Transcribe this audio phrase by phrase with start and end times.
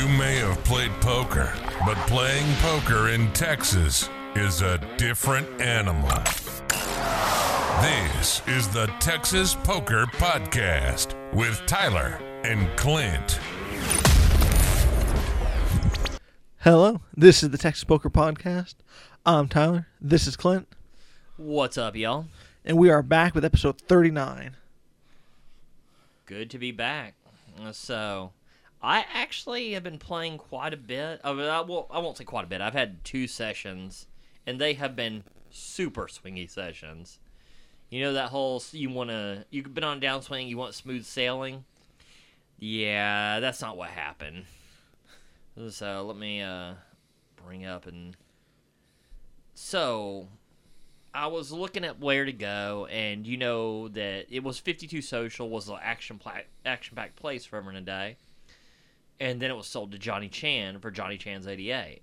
[0.00, 1.52] You may have played poker,
[1.84, 6.08] but playing poker in Texas is a different animal.
[7.82, 13.38] This is the Texas Poker Podcast with Tyler and Clint.
[16.60, 18.76] Hello, this is the Texas Poker Podcast.
[19.26, 19.86] I'm Tyler.
[20.00, 20.66] This is Clint,
[21.36, 22.24] What's up, y'all?
[22.64, 24.56] and we are back with episode 39.
[26.24, 27.16] Good to be back.
[27.72, 28.32] So,
[28.82, 31.20] I actually have been playing quite a bit.
[31.22, 32.60] I, mean, I, I won't say quite a bit.
[32.60, 34.06] I've had two sessions,
[34.46, 37.18] and they have been super swingy sessions.
[37.90, 41.64] You know that whole you want to you've been on downswing, you want smooth sailing.
[42.58, 44.44] Yeah, that's not what happened.
[45.70, 46.74] So let me uh,
[47.44, 48.16] bring up and
[49.54, 50.28] so
[51.12, 55.50] I was looking at where to go, and you know that it was 52 Social
[55.50, 58.16] was the action pla- action packed place for Everett a day,
[59.20, 62.02] and then it was sold to Johnny Chan for Johnny Chan's 88.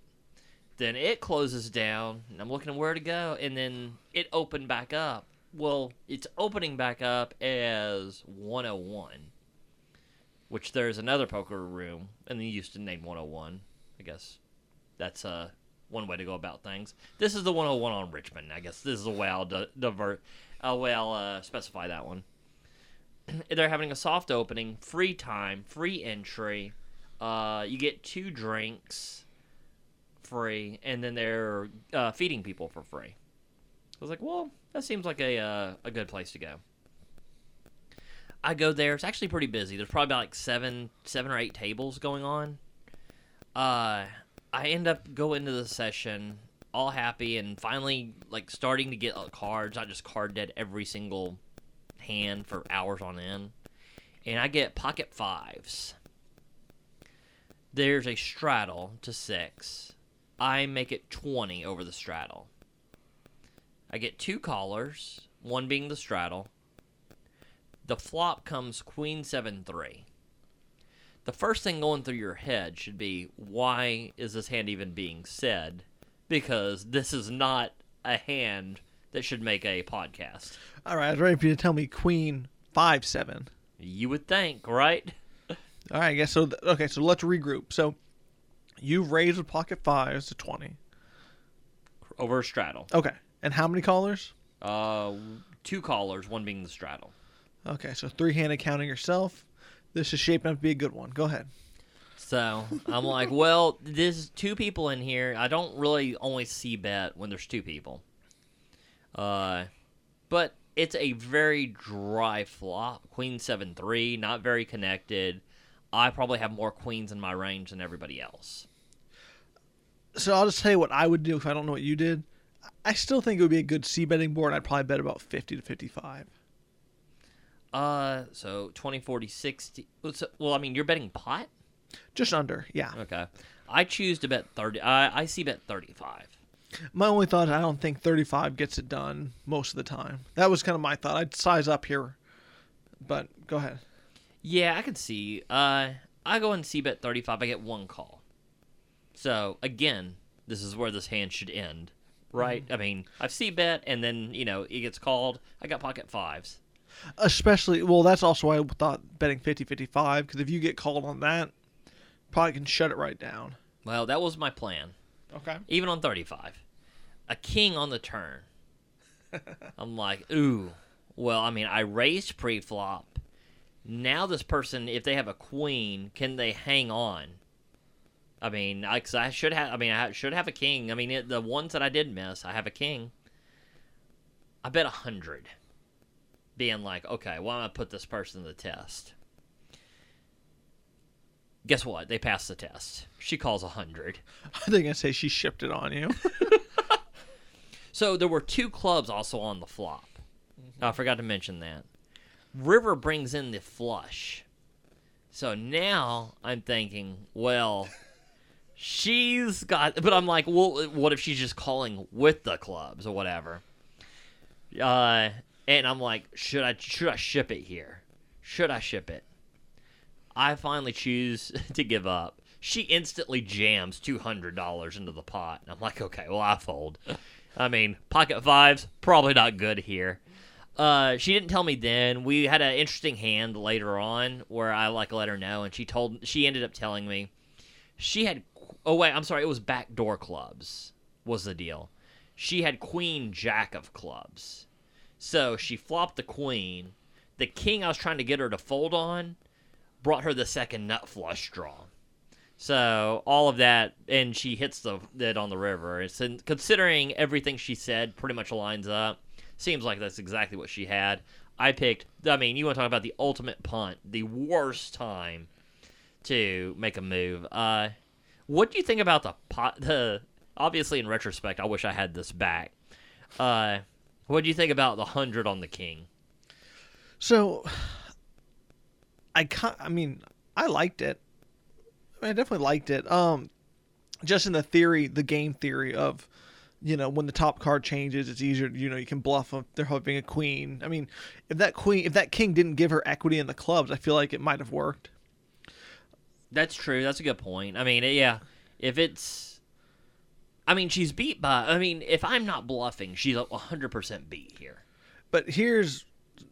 [0.78, 4.68] Then it closes down, and I'm looking at where to go, and then it opened
[4.68, 5.28] back up.
[5.52, 9.32] Well, it's opening back up as 101,
[10.50, 13.62] which there's another poker room, and they used to name 101.
[14.00, 14.38] I guess
[15.00, 15.50] that's uh
[15.90, 16.94] one way to go about things.
[17.18, 18.52] This is the 101 on Richmond.
[18.54, 20.22] I guess this is the way I'll di- divert.
[20.62, 22.24] Uh, way I'll uh, specify that one.
[23.50, 26.74] They're having a soft opening, free time, free entry.
[27.20, 29.26] Uh, you get two drinks
[30.24, 33.16] free, and then they're uh, feeding people for free.
[33.16, 36.56] I was like, well, that seems like a uh, a good place to go.
[38.44, 38.94] I go there.
[38.94, 39.78] It's actually pretty busy.
[39.78, 42.60] There's probably about like seven seven or eight tables going on.
[43.56, 44.06] Uh,
[44.54, 46.38] I end up going into the session
[46.74, 49.78] all happy and finally like starting to get uh, cards.
[49.78, 51.40] I just card dead every single
[51.98, 53.52] hand for hours on end,
[54.26, 55.96] and I get pocket fives.
[57.78, 59.94] There's a straddle to six.
[60.40, 62.48] I make it twenty over the straddle.
[63.92, 66.48] I get two callers, one being the straddle.
[67.86, 70.06] The flop comes queen seven three
[71.26, 75.24] the first thing going through your head should be why is this hand even being
[75.26, 75.84] said?
[76.30, 77.74] Because this is not
[78.04, 78.80] a hand
[79.12, 80.58] that should make a podcast.
[80.84, 83.50] All right, I was ready for you to tell me Queen 5 7.
[83.78, 85.14] You would think, right?
[85.92, 86.48] All right, I guess so.
[86.48, 87.72] Th- okay, so let's regroup.
[87.72, 87.96] So
[88.80, 90.76] you've raised with pocket fives to 20.
[92.20, 92.88] Over a straddle.
[92.94, 94.34] Okay, and how many callers?
[94.62, 95.14] Uh,
[95.64, 97.12] two callers, one being the straddle.
[97.66, 99.46] Okay, so three handed counting yourself.
[99.94, 101.12] This is shaping up to be a good one.
[101.12, 101.48] Go ahead.
[102.18, 105.36] So I'm like, well, there's two people in here.
[105.38, 108.02] I don't really only see bet when there's two people.
[109.16, 109.66] Uh,
[110.30, 113.10] but it's a very dry flop.
[113.12, 115.42] Queen seven three, not very connected.
[115.92, 118.68] I probably have more queens in my range than everybody else.
[120.16, 121.96] So I'll just tell you what I would do if I don't know what you
[121.96, 122.24] did.
[122.84, 124.54] I still think it would be a good C betting board.
[124.54, 126.26] I'd probably bet about 50 to 55.
[127.74, 129.88] Uh, so 20, 40, 60.
[130.40, 131.48] Well, I mean, you're betting pot.
[132.16, 132.92] Just under, yeah.
[132.98, 133.26] Okay,
[133.70, 134.82] I choose to bet thirty.
[134.82, 136.28] I I C bet thirty five.
[136.92, 140.20] My only thought is I don't think 35 gets it done most of the time.
[140.36, 141.16] That was kind of my thought.
[141.16, 142.18] I'd size up here.
[143.08, 143.80] But go ahead.
[144.42, 145.44] Yeah, I can see.
[145.50, 145.90] Uh,
[146.26, 147.42] I go and C bet 35.
[147.42, 148.22] I get one call.
[149.14, 150.16] So, again,
[150.48, 151.92] this is where this hand should end,
[152.32, 152.64] right?
[152.70, 155.40] I mean, I've C bet, and then, you know, it gets called.
[155.62, 156.60] I got pocket fives.
[157.18, 161.04] Especially, well, that's also why I thought betting 50 55, because if you get called
[161.06, 161.52] on that,
[162.32, 163.56] probably can shut it right down.
[163.86, 164.92] Well, that was my plan,
[165.36, 165.58] Okay.
[165.68, 166.64] even on 35.
[167.30, 168.40] A king on the turn.
[169.78, 170.72] I'm like, ooh.
[171.16, 173.20] Well, I mean, I raised pre flop.
[173.90, 177.28] Now, this person, if they have a queen, can they hang on?
[178.42, 179.74] I mean, I, 'cause I should have.
[179.74, 180.92] I mean, I should have a king.
[180.92, 183.12] I mean, it, the ones that I did miss, I have a king.
[184.64, 185.48] I bet a hundred,
[186.58, 189.14] being like, okay, well, I'm gonna put this person to the test.
[191.66, 192.10] Guess what?
[192.10, 193.08] They passed the test.
[193.18, 194.20] She calls a hundred.
[194.54, 196.10] I think I say she shipped it on you.
[197.94, 200.06] So there were two clubs also on the flop.
[200.80, 201.84] I forgot to mention that.
[202.58, 204.44] River brings in the flush.
[205.32, 207.88] So now I'm thinking, well,
[208.74, 213.14] she's got, but I'm like, well, what if she's just calling with the clubs or
[213.14, 213.62] whatever?
[214.82, 215.30] Uh,
[215.68, 218.02] and I'm like, should I should I ship it here?
[218.42, 219.24] Should I ship it?
[220.36, 222.42] I finally choose to give up.
[222.60, 225.62] She instantly jams two hundred dollars into the pot.
[225.64, 226.98] And I'm like, okay, well I fold.
[227.56, 230.20] I mean, pocket fives probably not good here.
[230.78, 232.24] Uh, she didn't tell me then.
[232.24, 235.86] We had an interesting hand later on where I like let her know, and she
[235.86, 237.32] told she ended up telling me
[237.96, 238.44] she had.
[238.86, 239.42] Oh wait, I'm sorry.
[239.42, 240.94] It was backdoor clubs
[241.26, 241.90] was the deal.
[242.36, 244.68] She had queen jack of clubs,
[245.18, 246.94] so she flopped the queen.
[247.38, 249.36] The king I was trying to get her to fold on
[250.04, 251.86] brought her the second nut flush draw.
[252.56, 256.02] So all of that, and she hits the it on the river.
[256.02, 259.20] It's and considering everything she said, pretty much lines up.
[259.58, 261.22] Seems like that's exactly what she had.
[261.60, 262.06] I picked.
[262.26, 265.48] I mean, you want to talk about the ultimate punt, the worst time
[266.24, 267.46] to make a move.
[267.52, 267.90] Uh,
[268.46, 269.78] what do you think about the pot?
[269.82, 270.22] The
[270.56, 272.72] obviously in retrospect, I wish I had this back.
[273.40, 273.80] Uh,
[274.28, 276.08] what do you think about the hundred on the king?
[277.20, 277.64] So,
[279.36, 279.48] I
[279.80, 280.22] I mean,
[280.56, 281.20] I liked it.
[282.22, 283.10] I, mean, I definitely liked it.
[283.12, 283.50] Um,
[284.24, 286.28] just in the theory, the game theory of,
[286.88, 288.68] you know, when the top card changes, it's easier.
[288.68, 290.82] You know, you can bluff if they're hoping a queen.
[290.84, 291.10] I mean,
[291.50, 294.16] if that queen, if that king didn't give her equity in the clubs, I feel
[294.16, 295.10] like it might have worked.
[296.50, 297.04] That's true.
[297.04, 297.76] That's a good point.
[297.76, 298.40] I mean, yeah,
[298.80, 299.60] if it's,
[300.66, 301.66] I mean, she's beat by.
[301.68, 304.84] I mean, if I'm not bluffing, she's a hundred percent beat here.
[305.30, 306.06] But here's,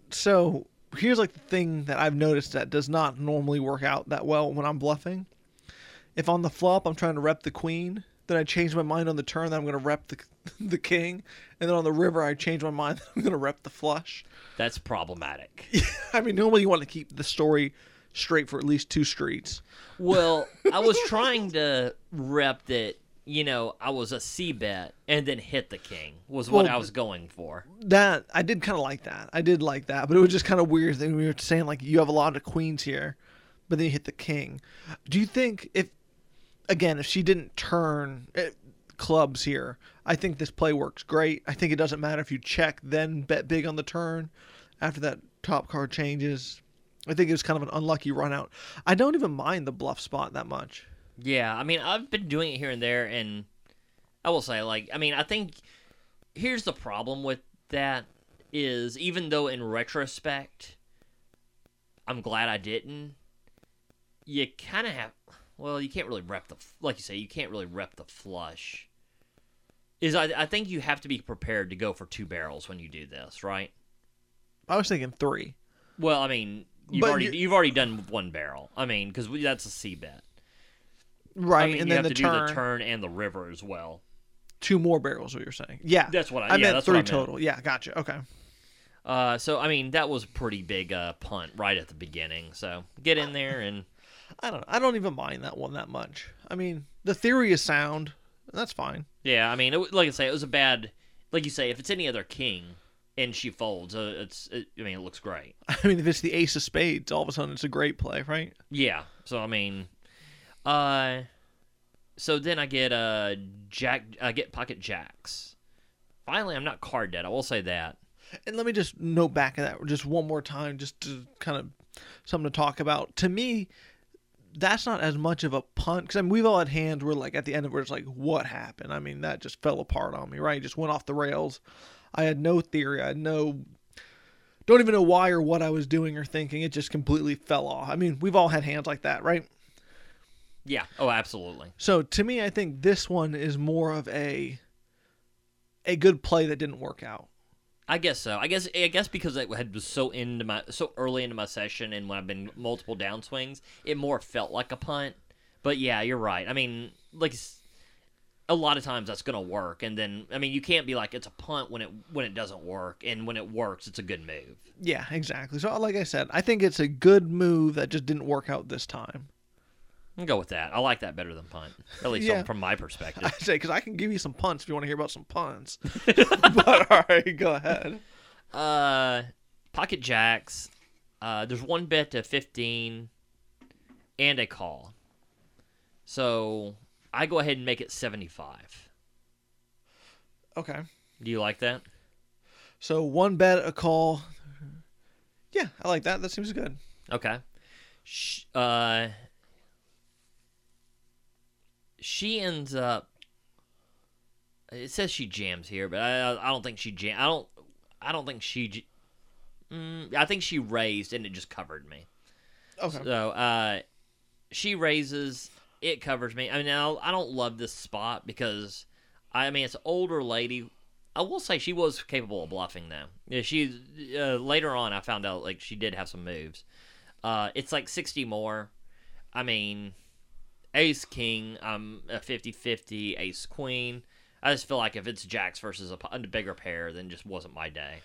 [0.10, 0.68] so
[0.98, 4.54] here's like the thing that I've noticed that does not normally work out that well
[4.54, 5.28] when I'm bluffing.
[6.18, 9.10] If on the flop I'm trying to rep the queen, then I change my mind
[9.10, 10.18] on the turn that I'm going to rep the
[10.60, 11.24] the king,
[11.60, 13.70] and then on the river I change my mind that I'm going to rep the
[13.70, 14.26] flush.
[14.58, 15.68] That's problematic.
[16.14, 17.74] I mean, normally you want to keep the story
[18.14, 19.62] straight for at least two streets.
[20.00, 22.96] Well, I was trying to rep that.
[23.28, 26.76] You know, I was a C bet and then hit the king was what Well,
[26.76, 27.66] I was going for.
[27.82, 29.32] That I did kind of like that.
[29.34, 31.66] I did like that, but it was just kind of weird that we were saying
[31.66, 33.16] like you have a lot of queens here,
[33.68, 34.62] but then you hit the king.
[35.10, 35.88] Do you think if
[36.70, 38.50] again if she didn't turn eh,
[38.98, 41.44] clubs here, I think this play works great.
[41.48, 44.30] I think it doesn't matter if you check then bet big on the turn
[44.82, 46.62] after that top card changes.
[47.08, 48.52] I think it was kind of an unlucky run out.
[48.86, 50.86] I don't even mind the bluff spot that much.
[51.18, 53.46] Yeah, I mean, I've been doing it here and there, and
[54.24, 55.54] I will say, like, I mean, I think
[56.34, 57.40] here's the problem with
[57.70, 58.06] that
[58.52, 60.78] is even though in retrospect,
[62.08, 63.16] I'm glad I didn't.
[64.26, 65.12] You kind of have,
[65.58, 68.88] well, you can't really rep the, like you say, you can't really rep the flush.
[70.02, 72.80] Is I, I think you have to be prepared to go for two barrels when
[72.80, 73.72] you do this, right?
[74.68, 75.56] I was thinking three.
[75.98, 78.70] Well, I mean, you've But already you- you've already done one barrel.
[78.76, 80.24] I mean, because that's a C bet.
[81.36, 83.10] Right, I mean, and you then have the to turn, do the turn and the
[83.10, 84.02] river as well.
[84.62, 85.34] two more barrels.
[85.36, 85.80] What you're saying?
[85.84, 87.08] Yeah, That's what I- I yeah, meant that's what three I meant.
[87.08, 87.40] total.
[87.40, 88.00] Yeah, gotcha.
[88.00, 88.18] Okay.
[89.04, 92.54] Uh, so I mean that was a pretty big uh, punt right at the beginning.
[92.54, 93.86] So get in there and
[94.40, 94.64] I don't.
[94.68, 96.30] I don't even mind that one that much.
[96.50, 98.14] I mean, the theory is sound.
[98.54, 99.06] That's fine.
[99.24, 100.92] yeah, I mean, it, like I say, it was a bad.
[101.32, 102.64] Like you say, if it's any other king
[103.18, 104.48] and she folds, uh, it's.
[104.52, 105.56] It, I mean, it looks great.
[105.68, 107.98] I mean, if it's the ace of spades, all of a sudden it's a great
[107.98, 108.54] play, right?
[108.72, 109.04] Yeah.
[109.26, 109.88] So I mean,
[110.66, 111.22] uh,
[112.18, 113.36] so then I get uh
[113.70, 114.04] jack.
[114.22, 115.56] I get pocket jacks.
[116.26, 117.26] Finally, I'm not card dead.
[117.26, 117.98] I will say that.
[118.48, 121.58] And let me just note back at that just one more time, just to kind
[121.58, 121.70] of
[122.26, 123.16] something to talk about.
[123.18, 123.68] To me,
[124.58, 127.16] that's not as much of a punt because I mean, we've all had hands where,
[127.16, 128.94] like, at the end of it, it's like, what happened?
[128.94, 130.58] I mean, that just fell apart on me, right?
[130.58, 131.60] It just went off the rails.
[132.14, 133.02] I had no theory.
[133.02, 133.62] I had no.
[134.66, 136.64] Don't even know why or what I was doing or thinking.
[136.64, 137.90] It just completely fell off.
[137.90, 139.46] I mean, we've all had hands like that, right?
[140.66, 140.86] Yeah.
[140.98, 141.72] Oh, absolutely.
[141.78, 144.60] So to me, I think this one is more of a
[145.86, 147.28] a good play that didn't work out.
[147.88, 148.38] I guess so.
[148.38, 151.46] I guess I guess because it had was so into my so early into my
[151.46, 155.16] session, and when I've been multiple downswings, it more felt like a punt.
[155.62, 156.48] But yeah, you're right.
[156.48, 157.34] I mean, like
[158.50, 161.14] a lot of times that's gonna work, and then I mean, you can't be like
[161.14, 164.04] it's a punt when it when it doesn't work, and when it works, it's a
[164.04, 164.58] good move.
[164.82, 165.60] Yeah, exactly.
[165.60, 168.68] So like I said, I think it's a good move that just didn't work out
[168.68, 169.28] this time.
[170.18, 170.74] I'll go with that.
[170.74, 172.44] I like that better than punt, at least Yeah.
[172.44, 173.24] from my perspective.
[173.26, 175.12] I say because I can give you some punts if you want to hear about
[175.12, 175.78] some punts.
[176.06, 178.00] but all right, go ahead.
[178.54, 179.24] Uh,
[179.74, 180.70] pocket jacks.
[181.22, 183.10] Uh, there's one bet to 15
[184.20, 184.94] and a call.
[186.06, 186.76] So
[187.14, 188.90] I go ahead and make it 75.
[190.58, 190.80] Okay.
[191.22, 191.82] Do you like that?
[192.80, 194.22] So one bet, a call.
[195.52, 196.22] Yeah, I like that.
[196.22, 196.78] That seems good.
[197.12, 197.38] Okay.
[198.04, 199.08] Sh- uh,
[202.00, 203.10] she ends up.
[204.72, 207.18] It says she jams here, but I I don't think she jam.
[207.20, 207.48] I don't
[208.02, 208.88] I don't think she.
[209.72, 212.06] Mm, I think she raised and it just covered me.
[212.82, 213.00] Okay.
[213.04, 213.80] So uh,
[214.52, 215.50] she raises,
[215.82, 216.50] it covers me.
[216.50, 218.86] I mean, now I don't love this spot because
[219.32, 220.70] I mean it's an older lady.
[221.16, 223.06] I will say she was capable of bluffing though.
[223.28, 223.82] Yeah, she
[224.18, 226.64] uh, later on I found out like she did have some moves.
[227.24, 228.70] Uh, it's like sixty more.
[229.34, 229.94] I mean,
[230.76, 233.20] Ace King, I'm a 50-50.
[233.20, 234.04] Ace Queen.
[234.44, 237.56] I just feel like if it's Jacks versus a, a bigger pair, then just wasn't
[237.56, 238.02] my day.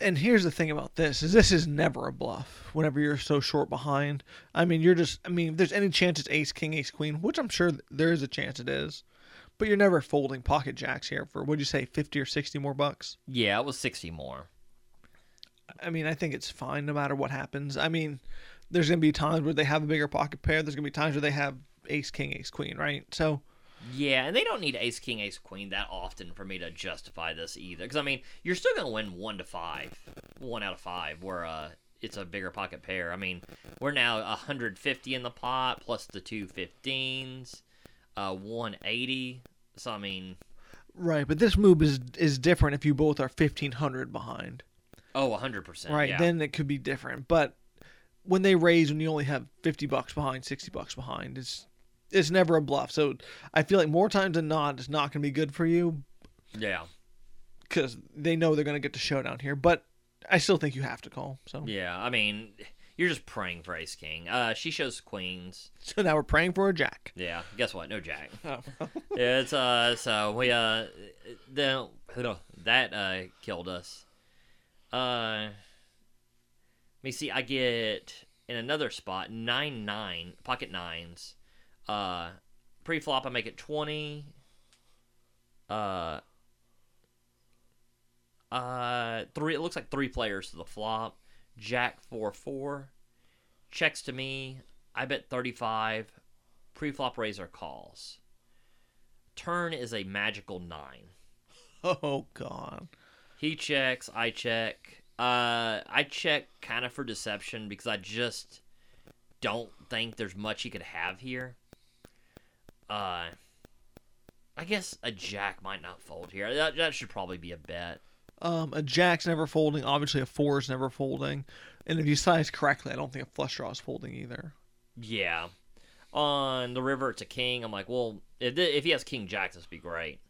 [0.00, 3.40] And here's the thing about this is this is never a bluff whenever you're so
[3.40, 4.22] short behind.
[4.54, 7.20] I mean, you're just I mean, if there's any chance it's ace king ace queen,
[7.20, 9.02] which I'm sure there is a chance it is.
[9.58, 12.74] But you're never folding pocket jacks here for what'd you say, 50 or 60 more
[12.74, 13.16] bucks?
[13.26, 14.46] Yeah, it was 60 more.
[15.82, 17.76] I mean, I think it's fine no matter what happens.
[17.76, 18.20] I mean,
[18.70, 20.90] there's going to be times where they have a bigger pocket pair, there's going to
[20.90, 21.56] be times where they have
[21.88, 23.04] ace king ace queen, right?
[23.12, 23.40] So,
[23.94, 27.32] Yeah, and they don't need Ace King Ace Queen that often for me to justify
[27.32, 27.84] this either.
[27.84, 29.96] Because I mean, you're still gonna win one to five,
[30.40, 31.70] one out of five, where uh,
[32.02, 33.12] it's a bigger pocket pair.
[33.12, 33.42] I mean,
[33.80, 37.62] we're now 150 in the pot plus the two 15s,
[38.16, 39.42] uh, 180.
[39.76, 40.36] So I mean,
[40.94, 44.62] right, but this move is is different if you both are 1500 behind.
[45.14, 45.94] oh, 100 percent.
[45.94, 46.18] right Yeah.
[46.18, 47.56] then it could be different but
[48.24, 51.66] when they raise when you only have 50 bucks behind 60 bucks behind it's
[52.10, 53.14] it's never a bluff so
[53.54, 56.02] i feel like more times than not it's not going to be good for you
[56.56, 56.82] yeah.
[57.68, 59.84] because they know they're going to get the showdown here but
[60.30, 61.96] i still think you have to call so Yeah.
[61.98, 62.52] I mean,
[62.96, 64.28] you're just praying for Ace King.
[64.28, 65.70] Uh, she shows Queens.
[65.78, 67.42] so now we're praying for a jack Yeah.
[67.56, 67.88] Guess what?
[67.88, 68.30] No Jack.
[68.44, 68.60] oh.
[69.16, 70.86] yeah, it's uh so we uh
[71.52, 71.88] the
[72.64, 74.04] that uh killed us.
[74.92, 75.48] Uh
[76.98, 81.36] let me see, I get in another spot nine nine pocket nines.
[81.88, 82.30] Uh
[82.84, 84.26] pre flop I make it twenty.
[85.68, 86.20] Uh
[88.50, 91.18] uh three it looks like three players to the flop.
[91.56, 92.90] Jack four four.
[93.70, 94.60] Checks to me.
[94.94, 96.10] I bet thirty five.
[96.74, 98.18] Pre flop raiser calls.
[99.36, 101.10] Turn is a magical nine.
[101.84, 102.88] oh god
[103.36, 105.02] He checks, I check.
[105.18, 108.62] Uh, I check kind of for deception because I just
[109.40, 111.56] don't think there's much he could have here.
[112.90, 113.26] Uh,
[114.56, 116.52] I guess a jack might not fold here.
[116.54, 118.00] That, that should probably be a bet.
[118.42, 121.44] um a jack's never folding obviously a four is never folding
[121.86, 124.52] and if you size correctly i don't think a flush draw is folding either
[124.96, 125.48] Yeah.
[126.12, 127.62] On the river, it's a king.
[127.62, 130.20] I'm like, well, if, th- if he has king jack, this would be great.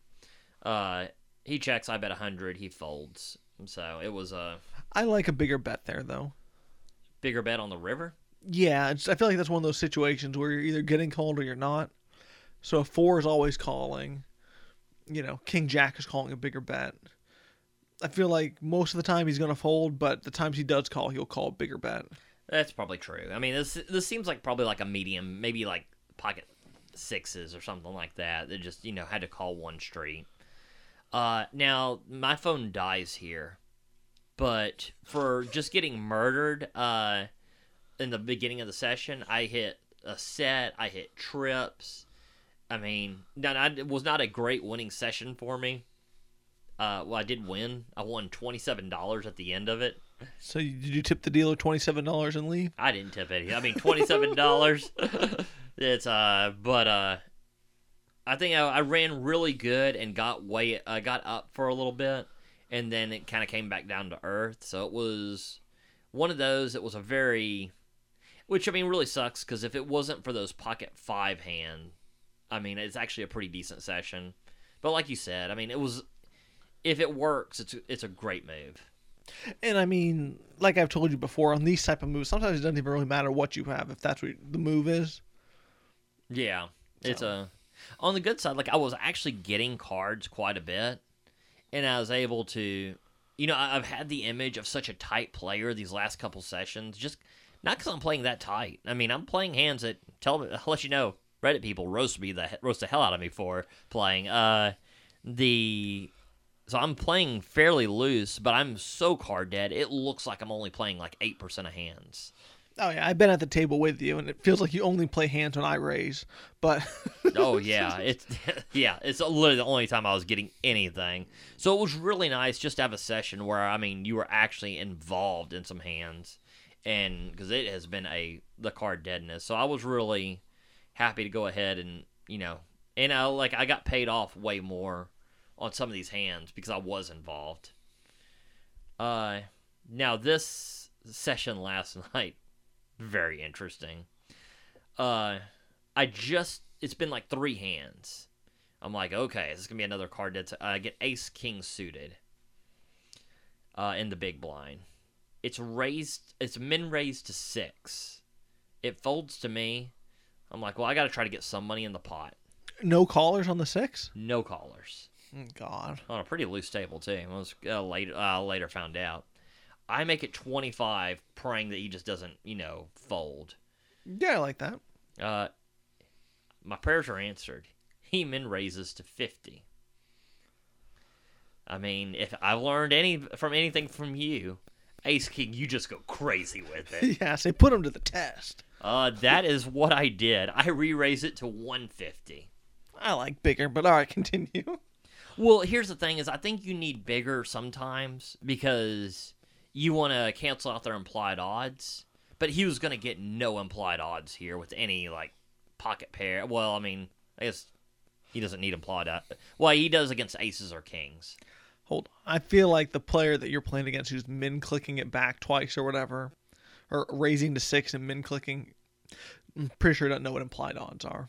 [0.60, 1.06] Uh,
[1.44, 1.88] he checks.
[1.88, 2.56] I bet 100.
[2.56, 3.38] He folds.
[3.66, 4.58] So it was a
[4.92, 6.32] i like a bigger bet there though
[7.20, 8.14] bigger bet on the river.
[8.50, 11.38] Yeah, it's, I feel like that's one of those situations where you're either getting called
[11.38, 11.90] or you're not.
[12.62, 14.24] So a four is always calling.
[15.06, 16.94] You know, King Jack is calling a bigger bet.
[18.02, 20.62] I feel like most of the time he's going to fold, but the times he
[20.64, 22.04] does call, he'll call a bigger bet.
[22.48, 23.30] That's probably true.
[23.32, 25.86] I mean, this this seems like probably like a medium, maybe like
[26.16, 26.46] pocket
[26.94, 28.48] sixes or something like that.
[28.48, 30.26] That just you know had to call one street.
[31.12, 33.58] Uh, now my phone dies here,
[34.36, 37.24] but for just getting murdered, uh,
[37.98, 40.74] in the beginning of the session, I hit a set.
[40.78, 42.06] I hit trips.
[42.70, 45.84] I mean, now that it was not a great winning session for me.
[46.78, 47.86] Uh, well, I did win.
[47.96, 50.00] I won twenty seven dollars at the end of it.
[50.38, 52.72] So you, did you tip the dealer twenty seven dollars and leave?
[52.78, 53.52] I didn't tip any.
[53.54, 54.92] I mean, twenty seven dollars.
[55.76, 57.16] it's uh, but uh,
[58.26, 61.74] I think I, I ran really good and got way I got up for a
[61.74, 62.28] little bit,
[62.70, 64.58] and then it kind of came back down to earth.
[64.60, 65.60] So it was
[66.12, 66.74] one of those.
[66.74, 67.72] It was a very,
[68.46, 71.90] which I mean, really sucks because if it wasn't for those pocket five hand,
[72.50, 74.34] I mean, it's actually a pretty decent session.
[74.80, 76.02] But like you said, I mean, it was.
[76.84, 78.76] If it works, it's it's a great move.
[79.62, 82.62] And I mean, like I've told you before, on these type of moves, sometimes it
[82.62, 85.20] doesn't even really matter what you have if that's what the move is.
[86.30, 86.68] Yeah,
[87.02, 87.50] it's So- a
[88.00, 88.56] on the good side.
[88.56, 91.00] Like I was actually getting cards quite a bit,
[91.72, 92.94] and I was able to,
[93.36, 96.96] you know, I've had the image of such a tight player these last couple sessions.
[96.96, 97.18] Just
[97.62, 98.80] not because I'm playing that tight.
[98.86, 101.16] I mean, I'm playing hands that tell me, I'll let you know.
[101.42, 104.28] Reddit people roast me the roast the hell out of me for playing.
[104.28, 104.72] Uh,
[105.24, 106.10] the
[106.66, 109.72] so I'm playing fairly loose, but I'm so card dead.
[109.72, 112.32] It looks like I'm only playing like eight percent of hands.
[112.80, 115.06] Oh yeah, I've been at the table with you, and it feels like you only
[115.06, 116.26] play hands when I raise.
[116.60, 116.86] But
[117.36, 118.26] oh yeah, it's
[118.72, 121.26] yeah, it's literally the only time I was getting anything.
[121.56, 124.28] So it was really nice just to have a session where I mean you were
[124.30, 126.38] actually involved in some hands,
[126.84, 129.44] and because it has been a the card deadness.
[129.44, 130.42] So I was really
[130.98, 132.58] happy to go ahead and you know,
[132.96, 135.08] and I like I got paid off way more
[135.56, 137.70] on some of these hands because I was involved.
[138.98, 139.40] Uh,
[139.88, 142.34] now this session last night,
[142.98, 144.06] very interesting.
[144.98, 145.38] Uh,
[145.94, 148.26] I just it's been like three hands.
[148.82, 152.16] I'm like, okay, this is gonna be another card that's I get Ace King suited.
[153.76, 154.80] Uh, in the big blind,
[155.44, 156.34] it's raised.
[156.40, 158.22] It's min raised to six.
[158.82, 159.92] It folds to me.
[160.50, 162.34] I'm like, well, I got to try to get some money in the pot.
[162.82, 164.10] No callers on the six.
[164.14, 166.00] No callers Oh, God.
[166.08, 167.20] on a pretty loose table too.
[167.30, 169.24] I was uh, later uh, later found out.
[169.88, 173.54] I make it 25, praying that he just doesn't, you know, fold.
[174.04, 174.80] Yeah, I like that.
[175.20, 175.48] Uh,
[176.62, 177.66] my prayers are answered.
[178.02, 179.64] He min raises to 50.
[181.66, 184.58] I mean, if I've learned any from anything from you,
[185.04, 187.18] Ace King, you just go crazy with it.
[187.20, 188.64] yeah, say put him to the test.
[188.80, 190.50] Uh, that is what I did.
[190.54, 192.48] I re-raised it to 150.
[193.00, 194.78] I like bigger, but all right, continue.
[195.36, 199.34] Well, here's the thing: is I think you need bigger sometimes because
[199.72, 202.04] you want to cancel out their implied odds.
[202.40, 205.32] But he was going to get no implied odds here with any like
[205.76, 206.46] pocket pair.
[206.46, 207.08] Well, I mean,
[207.40, 207.66] I guess
[208.32, 209.08] he doesn't need implied.
[209.08, 209.22] Od-
[209.58, 211.36] well, he does against aces or kings.
[211.84, 212.34] Hold on.
[212.36, 215.76] I feel like the player that you're playing against who's min clicking it back twice
[215.78, 216.30] or whatever,
[216.90, 218.74] or raising to six and min clicking,
[219.56, 221.28] I'm pretty sure doesn't know what implied odds are.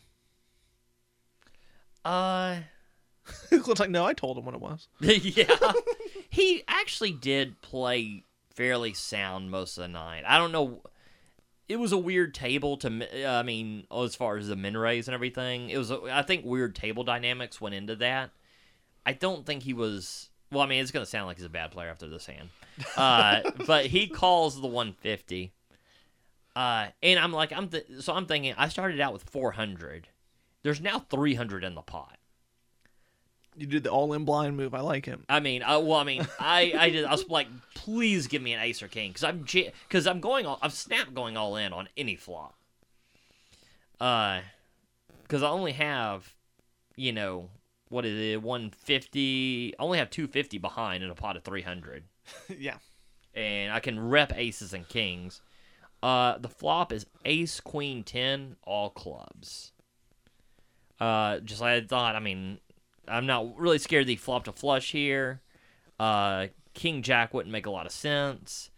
[2.04, 2.60] Uh,
[3.50, 4.88] it looks like no, I told him what it was.
[5.00, 5.72] yeah,
[6.30, 8.24] he actually did play
[8.54, 10.24] fairly sound most of the night.
[10.26, 10.82] I don't know.
[11.68, 12.90] It was a weird table to.
[12.90, 15.90] mi- I mean, as far as the min raise and everything, it was.
[15.90, 18.30] I think weird table dynamics went into that.
[19.04, 20.29] I don't think he was.
[20.52, 22.48] Well, I mean, it's going to sound like he's a bad player after this hand,
[22.96, 25.52] uh, but he calls the 150.
[26.56, 28.54] Uh, and I'm like, I'm th- so I'm thinking.
[28.56, 30.08] I started out with 400.
[30.62, 32.16] There's now 300 in the pot.
[33.56, 34.74] You did the all in blind move.
[34.74, 35.24] I like him.
[35.28, 37.04] I mean, uh, well, I mean, I, I did.
[37.04, 40.46] I was like, please give me an ace or king, because I'm, because I'm going
[40.46, 42.54] all, I've snapped going all in on any flop.
[44.00, 44.40] Uh,
[45.22, 46.34] because I only have,
[46.96, 47.50] you know,
[47.90, 49.74] what is it, one fifty?
[49.78, 52.04] I only have two fifty behind in a pot of three hundred,
[52.58, 52.76] yeah.
[53.34, 55.42] and I can rep aces and kings.
[56.02, 59.72] Uh, the flop is ace queen ten all clubs.
[60.98, 62.16] Uh, just like I thought.
[62.16, 62.58] I mean,
[63.06, 65.42] I'm not really scared the flop to flush here.
[65.98, 68.70] Uh, King Jack wouldn't make a lot of sense.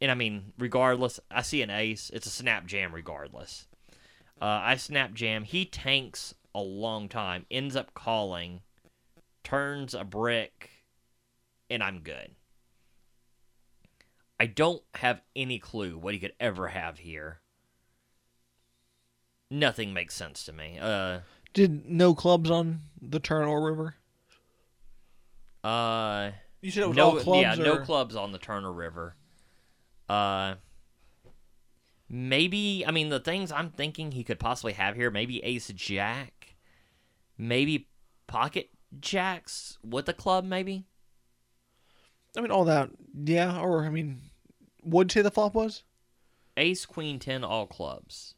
[0.00, 2.10] And I mean, regardless, I see an ace.
[2.12, 3.66] It's a snap jam regardless.
[4.40, 5.44] Uh, I snap jam.
[5.44, 8.62] He tanks a long time, ends up calling,
[9.44, 10.70] turns a brick,
[11.70, 12.30] and I'm good.
[14.40, 17.40] I don't have any clue what he could ever have here.
[19.50, 20.78] Nothing makes sense to me.
[20.80, 21.20] Uh,
[21.54, 23.94] Did no clubs on the turn or river?
[25.62, 27.42] uh, You said it was no, all clubs.
[27.42, 29.14] yeah, no clubs on the Turner River.
[30.08, 30.56] Uh,
[32.08, 35.10] maybe I mean the things I'm thinking he could possibly have here.
[35.10, 36.35] Maybe Ace Jack,
[37.38, 37.88] maybe
[38.26, 38.70] Pocket
[39.00, 40.44] Jacks with a club.
[40.44, 40.84] Maybe
[42.36, 42.90] I mean, all that.
[43.24, 44.20] Yeah, or I mean,
[44.82, 45.82] would say the flop was.
[46.56, 48.34] Ace Queen Ten all clubs.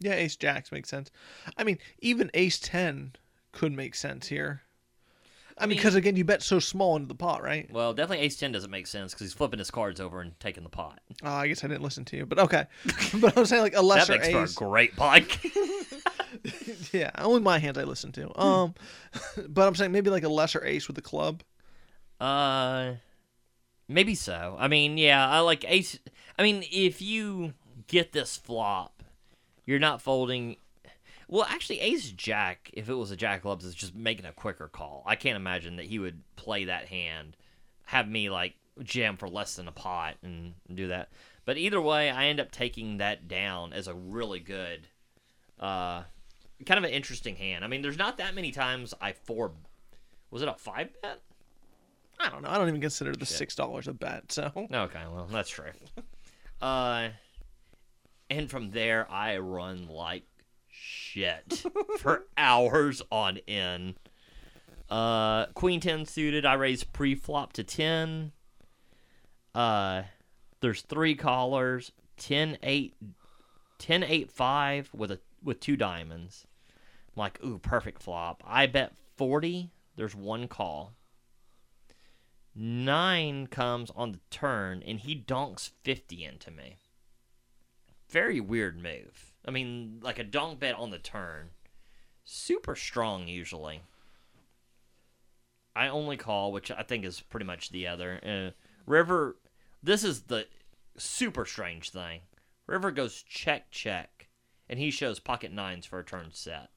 [0.00, 1.10] Yeah, Ace Jacks makes sense.
[1.56, 3.12] I mean, even Ace Ten
[3.52, 4.62] could make sense here.
[5.58, 7.70] I mean, mean- because again, you bet so small into the pot, right?
[7.70, 10.62] Well, definitely Ace Ten doesn't make sense because he's flipping his cards over and taking
[10.64, 11.00] the pot.
[11.22, 12.66] Oh, I guess I didn't listen to you, but okay.
[13.20, 14.54] but I'm saying like a That lesser makes ace.
[14.54, 15.22] for a great pot.
[16.92, 18.40] Yeah, only my hands I listen to.
[18.40, 18.74] Um,
[19.48, 21.42] but I'm saying maybe like a lesser ace with the club.
[22.20, 22.94] Uh,
[23.88, 24.56] maybe so.
[24.58, 25.98] I mean, yeah, I like ace.
[26.38, 27.54] I mean, if you
[27.86, 29.02] get this flop,
[29.64, 30.56] you're not folding.
[31.28, 34.32] Well, actually, ace jack, if it was a jack of clubs, is just making a
[34.32, 35.02] quicker call.
[35.06, 37.36] I can't imagine that he would play that hand,
[37.86, 41.10] have me like jam for less than a pot and do that.
[41.44, 44.88] But either way, I end up taking that down as a really good,
[45.58, 46.02] uh,
[46.66, 47.64] kind of an interesting hand.
[47.64, 49.52] I mean, there's not that many times I four.
[50.30, 51.20] Was it a five bet?
[52.18, 52.48] I don't know.
[52.50, 54.32] I don't even consider the six dollars a bet.
[54.32, 55.70] So Okay, well, that's true.
[56.60, 57.08] Uh,
[58.30, 60.22] and from there, I run like
[60.68, 61.64] shit
[61.98, 63.96] for hours on end.
[64.88, 68.32] Uh, Queen 10 suited, I raise pre flop to 10.
[69.54, 70.02] Uh,
[70.60, 72.94] there's three callers 10 8,
[73.78, 76.46] 10 8 5 with, a, with two diamonds.
[77.14, 78.42] Like, ooh, perfect flop.
[78.46, 80.94] I bet 40, there's one call.
[82.54, 86.76] Nine comes on the turn, and he donks 50 into me.
[88.10, 89.32] Very weird move.
[89.46, 91.50] I mean, like a donk bet on the turn.
[92.24, 93.82] Super strong, usually.
[95.74, 98.20] I only call, which I think is pretty much the other.
[98.22, 98.50] Uh,
[98.86, 99.36] River,
[99.82, 100.46] this is the
[100.98, 102.20] super strange thing.
[102.66, 104.28] River goes check, check,
[104.68, 106.68] and he shows pocket nines for a turn set.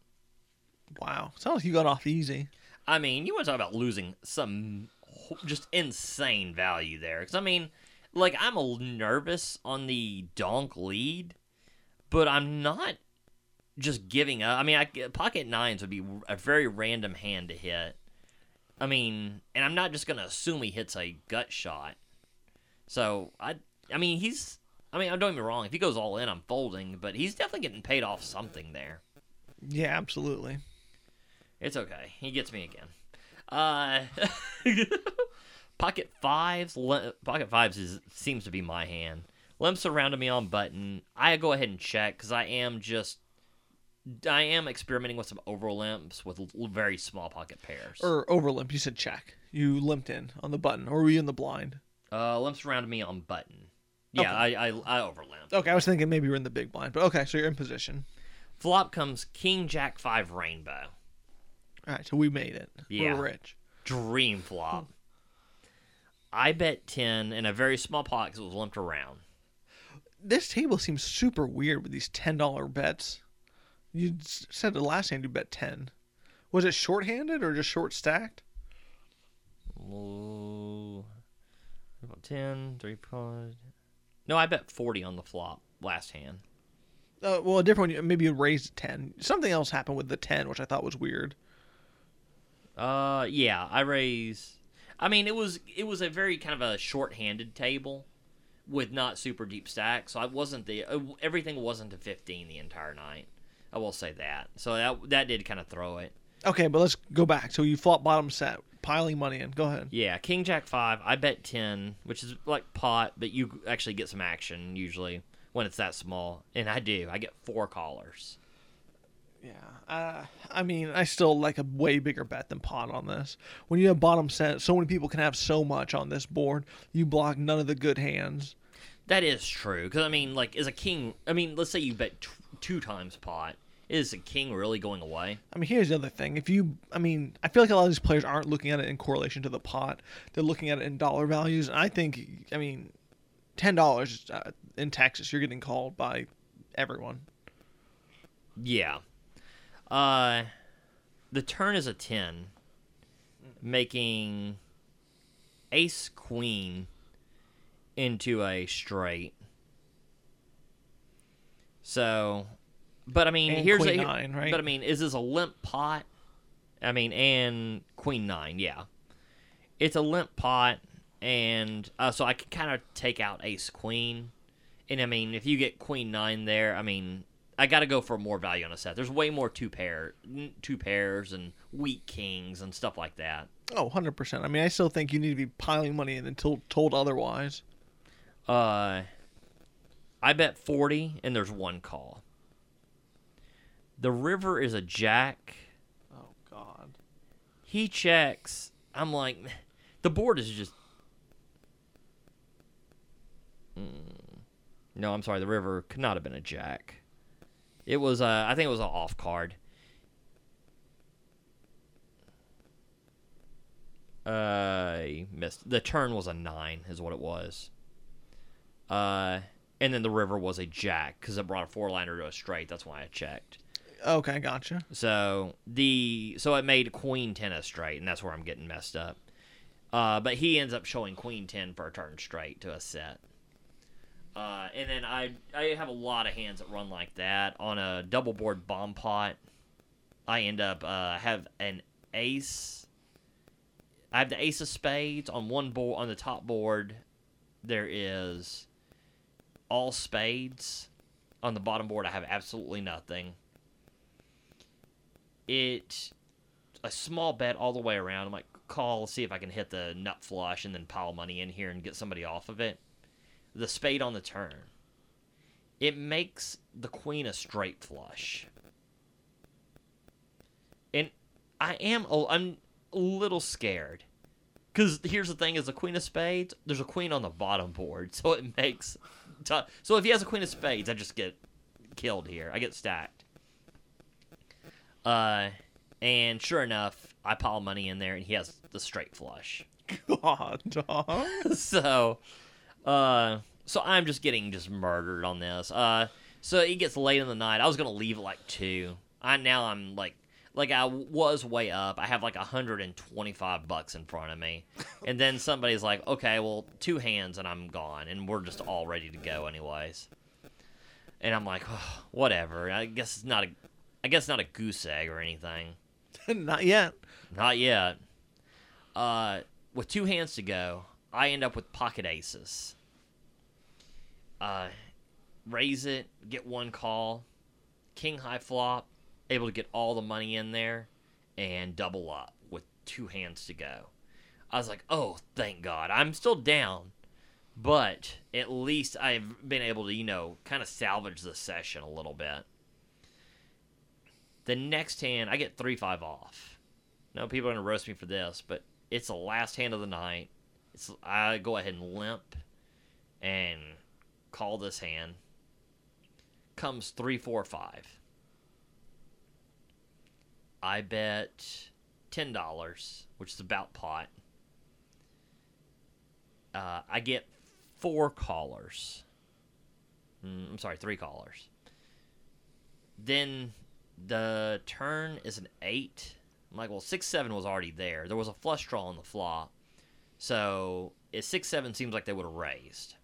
[1.00, 2.48] Wow, sounds like you got off easy.
[2.88, 4.89] I mean, you want to talk about losing some
[5.45, 7.21] just insane value there.
[7.21, 7.69] Because, I mean,
[8.13, 11.34] like, I'm a nervous on the donk lead,
[12.10, 12.95] but I'm not
[13.78, 14.60] just giving up.
[14.60, 17.95] I mean, I, pocket nines would be a very random hand to hit.
[18.80, 21.95] I mean, and I'm not just gonna assume he hits a gut shot.
[22.88, 23.56] So I,
[23.93, 24.60] I mean, he's.
[24.93, 25.65] I mean, don't get me wrong.
[25.65, 29.02] If he goes all in, I'm folding, but he's definitely getting paid off something there.
[29.67, 30.60] Yeah, absolutely.
[31.60, 32.13] It's okay.
[32.20, 32.88] He gets me again.
[33.50, 34.02] Uh,
[35.78, 36.76] pocket fives.
[36.78, 39.24] Le- pocket fives is seems to be my hand.
[39.60, 41.02] Limp surrounded me on button.
[41.15, 43.20] I go ahead and check because I am just.
[44.30, 48.00] I am experimenting with some over limps with l- very small pocket pairs.
[48.04, 48.72] Or over limp.
[48.72, 49.36] You said check.
[49.52, 51.80] You limped in on the button, or were you in the blind?
[52.12, 53.68] Uh, limp surrounded me on button.
[54.12, 55.52] Yeah, I, I I over limp.
[55.52, 57.56] Okay, I was thinking maybe you're in the big blind, but okay, so you're in
[57.56, 58.06] position.
[58.60, 60.88] Flop comes King Jack five Rainbow.
[61.88, 62.69] All right, so we made it.
[62.89, 63.13] Yeah.
[63.13, 63.56] We're rich.
[63.84, 64.88] Dream flop.
[66.34, 69.19] I bet ten in a very small pot because it was limped around.
[70.24, 73.21] This table seems super weird with these ten dollar bets.
[73.93, 75.89] You said the last hand you bet ten.
[76.52, 78.41] Was it short-handed or just short stacked?
[79.80, 81.04] Ooh.
[82.04, 83.56] About 10, 3 pod.
[84.28, 86.39] No, I bet 40 on the flop last hand.
[87.21, 88.08] Uh, well, a different one.
[88.08, 89.13] Maybe you raised ten.
[89.19, 91.34] Something else happened with the ten, which I thought was weird.
[92.77, 94.57] Uh, yeah, I raise.
[94.99, 98.05] I mean, it was it was a very kind of a short-handed table
[98.67, 102.57] with not super deep stacks, so I wasn't the uh, everything wasn't a 15 the
[102.57, 103.27] entire night.
[103.73, 104.47] I will say that.
[104.55, 106.11] So that that did kind of throw it.
[106.45, 107.51] Okay, but let's go back.
[107.51, 109.51] So you flop bottom set, piling money in.
[109.51, 109.88] Go ahead.
[109.91, 114.09] Yeah, King Jack 5, I bet 10, which is like pot, but you actually get
[114.09, 115.21] some action usually
[115.53, 116.43] when it's that small.
[116.53, 117.07] And I do.
[117.11, 118.38] I get four callers.
[119.45, 119.93] Yeah.
[119.93, 123.38] Uh, I mean, I still like a way bigger bet than pot on this.
[123.67, 126.65] When you have bottom set, so many people can have so much on this board.
[126.91, 128.55] You block none of the good hands.
[129.08, 129.84] That is true.
[129.84, 131.13] Because, I mean, like, is a king.
[131.27, 132.29] I mean, let's say you bet t-
[132.60, 133.55] two times pot.
[133.88, 135.38] Is a king really going away?
[135.53, 136.38] I mean, here's the other thing.
[136.38, 138.79] If you, I mean, I feel like a lot of these players aren't looking at
[138.79, 140.01] it in correlation to the pot.
[140.34, 141.67] They're looking at it in dollar values.
[141.67, 142.91] And I think, I mean,
[143.58, 146.25] ten dollars uh, in Texas, you're getting called by
[146.73, 147.21] everyone.
[148.63, 148.97] Yeah.
[149.89, 150.43] Uh,
[151.32, 152.48] the turn is a 10,
[153.62, 154.58] making
[155.71, 156.88] ace queen
[157.95, 159.34] into a straight.
[161.84, 162.48] So,
[163.08, 164.52] but I mean, And here's queen a nine, right?
[164.52, 166.04] But I mean, is this a limp pot?
[166.82, 168.84] I mean, and queen nine, yeah.
[169.80, 170.80] It's a limp pot,
[171.21, 174.32] and uh, so I can kind of take out ace queen.
[174.89, 177.24] And I mean, if you get queen nine there, I mean,
[177.58, 178.96] I got to go for more value on a set.
[178.96, 180.15] There's way more two pair,
[180.62, 183.48] two pairs, and weak kings and stuff like that.
[183.76, 184.44] Oh, 100%.
[184.44, 187.62] I mean, I still think you need to be piling money in until told otherwise.
[188.48, 189.04] Uh,
[190.22, 192.22] I bet forty, and there's one call.
[193.98, 195.56] The river is a jack.
[196.13, 196.98] Oh, God.
[197.63, 198.72] He checks.
[198.94, 199.38] I'm like,
[200.02, 200.74] the board is just.
[203.80, 204.39] Mm.
[204.96, 205.39] No, I'm sorry.
[205.39, 206.96] The river could not have been a jack.
[207.86, 208.21] It was.
[208.21, 209.56] Uh, I think it was an off card.
[214.26, 215.69] Uh, I missed.
[215.69, 217.69] The turn was a nine, is what it was.
[218.89, 219.41] Uh,
[219.80, 222.32] and then the river was a jack because it brought a four liner to a
[222.32, 222.67] straight.
[222.67, 223.60] That's why I checked.
[224.06, 224.82] Okay, gotcha.
[224.91, 228.95] So the so it made queen ten a straight, and that's where I'm getting messed
[228.95, 229.17] up.
[229.93, 233.19] Uh, but he ends up showing queen ten for a turn straight to a set.
[234.36, 237.78] Uh, and then I I have a lot of hands that run like that on
[237.78, 239.38] a double board bomb pot.
[240.28, 241.82] I end up uh, have an
[242.13, 242.86] ace.
[244.12, 246.95] I have the ace of spades on one board on the top board.
[247.63, 248.67] There is
[249.69, 250.89] all spades.
[251.43, 253.36] On the bottom board, I have absolutely nothing
[255.48, 256.12] it
[256.84, 258.28] a small bet all the way around.
[258.28, 261.41] I'm like call, see if I can hit the nut flush, and then pile money
[261.41, 262.80] in here and get somebody off of it.
[263.56, 264.56] The spade on the turn.
[265.80, 268.48] It makes the queen a straight flush.
[270.94, 271.10] And
[271.60, 272.58] I am a- I'm
[272.94, 274.04] a little scared.
[274.74, 277.72] Cuz here's the thing is the queen of spades, there's a queen on the bottom
[277.72, 278.98] board, so it makes
[279.44, 281.38] t- so if he has a queen of spades, I just get
[281.96, 282.52] killed here.
[282.54, 283.24] I get stacked.
[285.06, 285.50] Uh,
[286.02, 289.65] and sure enough, I pile money in there, and he has the straight flush.
[290.08, 291.28] God, dog.
[291.54, 292.20] so,
[292.86, 295.71] uh, so I'm just getting just murdered on this.
[295.71, 296.08] Uh,
[296.41, 297.62] so it gets late in the night.
[297.62, 298.98] I was gonna leave at like two.
[299.21, 300.15] I now I'm like,
[300.54, 302.00] like I was way up.
[302.00, 304.65] I have like 125 bucks in front of me,
[305.06, 308.86] and then somebody's like, okay, well, two hands and I'm gone, and we're just all
[308.88, 310.08] ready to go anyways.
[311.21, 312.69] and I'm like, oh, whatever.
[312.71, 313.48] I guess it's not a,
[314.04, 315.74] I guess not a goose egg or anything.
[316.28, 316.93] Not yet.
[317.36, 317.98] Not yet.
[318.95, 319.41] Uh,
[319.74, 322.74] with two hands to go, I end up with pocket aces.
[324.39, 324.67] Uh,
[325.50, 327.24] raise it, get one call,
[327.95, 328.88] king high flop,
[329.30, 330.88] able to get all the money in there,
[331.38, 333.88] and double up with two hands to go.
[334.52, 335.89] I was like, oh, thank God.
[335.91, 336.91] I'm still down,
[337.58, 341.89] but at least I've been able to, you know, kind of salvage the session a
[341.89, 342.45] little bit.
[344.45, 346.60] The next hand, I get 3 5 off.
[347.15, 349.80] No, people are going to roast me for this, but it's the last hand of
[349.80, 350.30] the night.
[350.74, 352.36] It's I go ahead and limp
[353.21, 353.60] and
[354.36, 355.13] call this hand.
[356.58, 357.86] Comes three, four, five.
[360.62, 361.69] I bet
[362.12, 364.08] ten dollars, which is about pot.
[366.54, 367.28] Uh, I get
[367.80, 369.04] four callers.
[370.26, 371.48] Mm, I'm sorry, three callers.
[372.98, 373.54] Then
[374.08, 376.15] the turn is an eight.
[376.52, 378.08] I'm like, well, six seven was already there.
[378.08, 379.52] There was a flush draw on the flop,
[380.17, 382.95] so if six seven seems like they would have raised.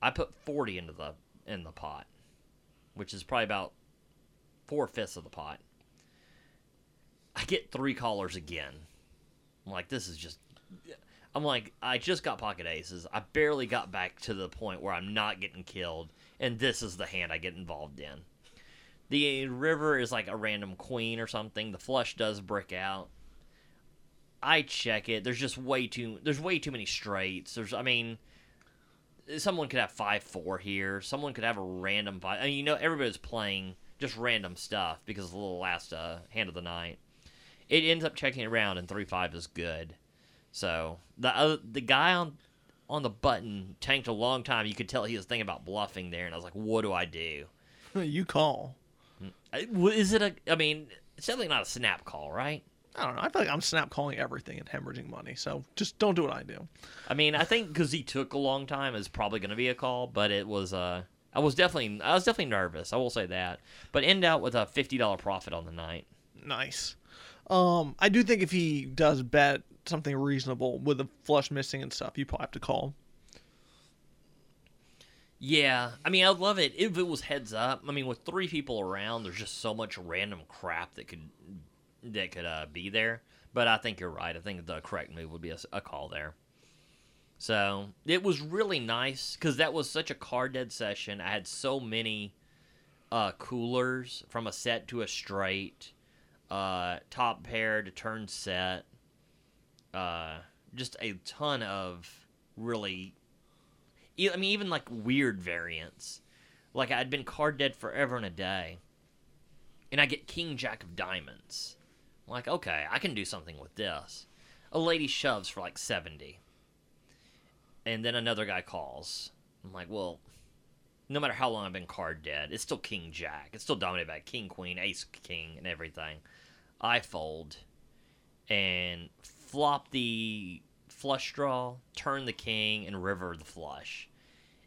[0.00, 1.14] I put forty into the
[1.46, 2.06] in the pot,
[2.94, 3.72] which is probably about
[4.66, 5.60] four fifths of the pot.
[7.34, 8.74] I get three callers again.
[9.66, 10.38] I'm like, this is just.
[11.34, 13.06] I'm like, I just got pocket aces.
[13.12, 16.08] I barely got back to the point where I'm not getting killed,
[16.40, 18.20] and this is the hand I get involved in.
[19.10, 21.70] The river is like a random queen or something.
[21.70, 23.08] The flush does brick out.
[24.42, 25.24] I check it.
[25.24, 26.18] There's just way too.
[26.22, 27.54] There's way too many straights.
[27.54, 28.18] There's, I mean,
[29.36, 31.00] someone could have five four here.
[31.00, 32.40] Someone could have a random five.
[32.40, 36.48] I mean, you know, everybody's playing just random stuff because of the last uh, hand
[36.48, 36.98] of the night.
[37.68, 39.94] It ends up checking around, and three five is good.
[40.52, 42.38] So the other, the guy on
[42.88, 44.66] on the button tanked a long time.
[44.66, 46.92] You could tell he was thinking about bluffing there, and I was like, "What do
[46.92, 47.46] I do?"
[47.94, 48.76] you call.
[49.52, 50.34] Is it a?
[50.50, 52.62] I mean, it's definitely not a snap call, right?
[52.98, 53.22] I don't know.
[53.22, 55.34] I feel like I'm snap calling everything and hemorrhaging money.
[55.34, 56.66] So just don't do what I do.
[57.08, 59.68] I mean, I think because he took a long time is probably going to be
[59.68, 60.72] a call, but it was.
[60.72, 62.92] Uh, I was definitely, I was definitely nervous.
[62.92, 63.60] I will say that,
[63.92, 66.06] but end out with a fifty dollar profit on the night.
[66.44, 66.96] Nice.
[67.48, 71.92] Um, I do think if he does bet something reasonable with a flush missing and
[71.92, 72.94] stuff, you probably have to call.
[75.40, 77.84] Yeah, I mean, I'd love it if it was heads up.
[77.88, 81.30] I mean, with three people around, there's just so much random crap that could
[82.02, 83.22] that could uh, be there.
[83.54, 84.36] But I think you're right.
[84.36, 86.34] I think the correct move would be a, a call there.
[87.38, 91.20] So it was really nice because that was such a card dead session.
[91.20, 92.34] I had so many
[93.10, 95.92] uh, coolers from a set to a straight,
[96.50, 98.84] uh, top pair to turn set,
[99.94, 100.38] uh,
[100.74, 103.14] just a ton of really
[104.20, 106.20] I mean, even like weird variance.
[106.74, 108.78] Like I'd been card dead forever and a day,
[109.90, 111.76] and I get King Jack of Diamonds.
[112.28, 114.26] Like, okay, I can do something with this.
[114.70, 116.40] A lady shoves for like seventy,
[117.86, 119.30] and then another guy calls.
[119.64, 120.20] I'm like, well,
[121.08, 123.50] no matter how long I've been card dead, it's still King Jack.
[123.52, 126.18] It's still dominated by King Queen, Ace King, and everything.
[126.80, 127.56] I fold
[128.48, 134.08] and flop the flush draw, turn the king, and river the flush.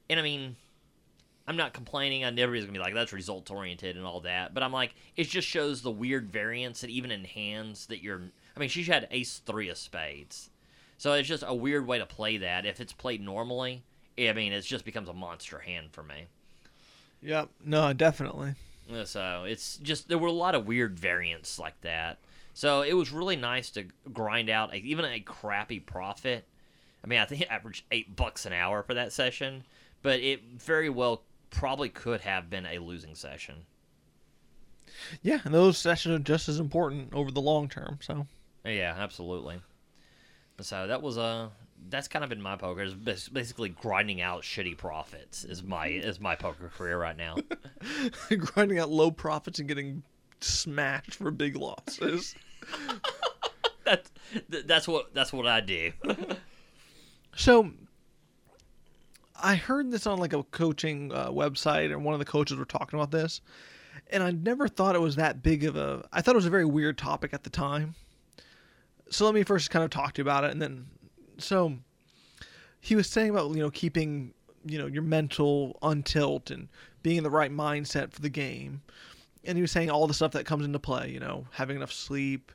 [0.09, 0.55] And I mean,
[1.47, 2.23] I'm not complaining.
[2.23, 4.53] I never is gonna be like that's result oriented and all that.
[4.53, 8.21] But I'm like, it just shows the weird variance that even in hands that you're.
[8.55, 10.49] I mean, she had ace three of spades,
[10.97, 12.65] so it's just a weird way to play that.
[12.65, 13.83] If it's played normally,
[14.19, 16.27] I mean, it just becomes a monster hand for me.
[17.21, 17.49] Yep.
[17.65, 18.55] No, definitely.
[18.91, 22.19] Uh, so it's just there were a lot of weird variance like that.
[22.53, 26.45] So it was really nice to grind out a, even a crappy profit.
[27.03, 29.63] I mean, I think it averaged eight bucks an hour for that session,
[30.01, 33.65] but it very well probably could have been a losing session.
[35.21, 37.99] Yeah, and those sessions are just as important over the long term.
[38.01, 38.27] So.
[38.65, 39.61] Yeah, absolutely.
[40.59, 41.49] So that was a uh,
[41.89, 42.83] that's kind of been my poker.
[42.83, 42.93] Is
[43.29, 47.37] basically grinding out shitty profits is my is my poker career right now.
[48.37, 50.03] grinding out low profits and getting
[50.39, 52.35] smashed for big losses.
[53.83, 54.11] that's
[54.49, 55.91] that's what that's what I do.
[57.35, 57.71] so
[59.41, 62.65] I heard this on like a coaching uh, website, and one of the coaches were
[62.65, 63.41] talking about this,
[64.11, 66.07] and I never thought it was that big of a.
[66.11, 67.95] I thought it was a very weird topic at the time.
[69.09, 70.87] So let me first kind of talk to you about it, and then
[71.37, 71.73] so
[72.79, 74.33] he was saying about you know keeping
[74.65, 76.69] you know your mental untilt and
[77.03, 78.81] being in the right mindset for the game
[79.43, 81.91] and he was saying all the stuff that comes into play, you know, having enough
[81.91, 82.51] sleep,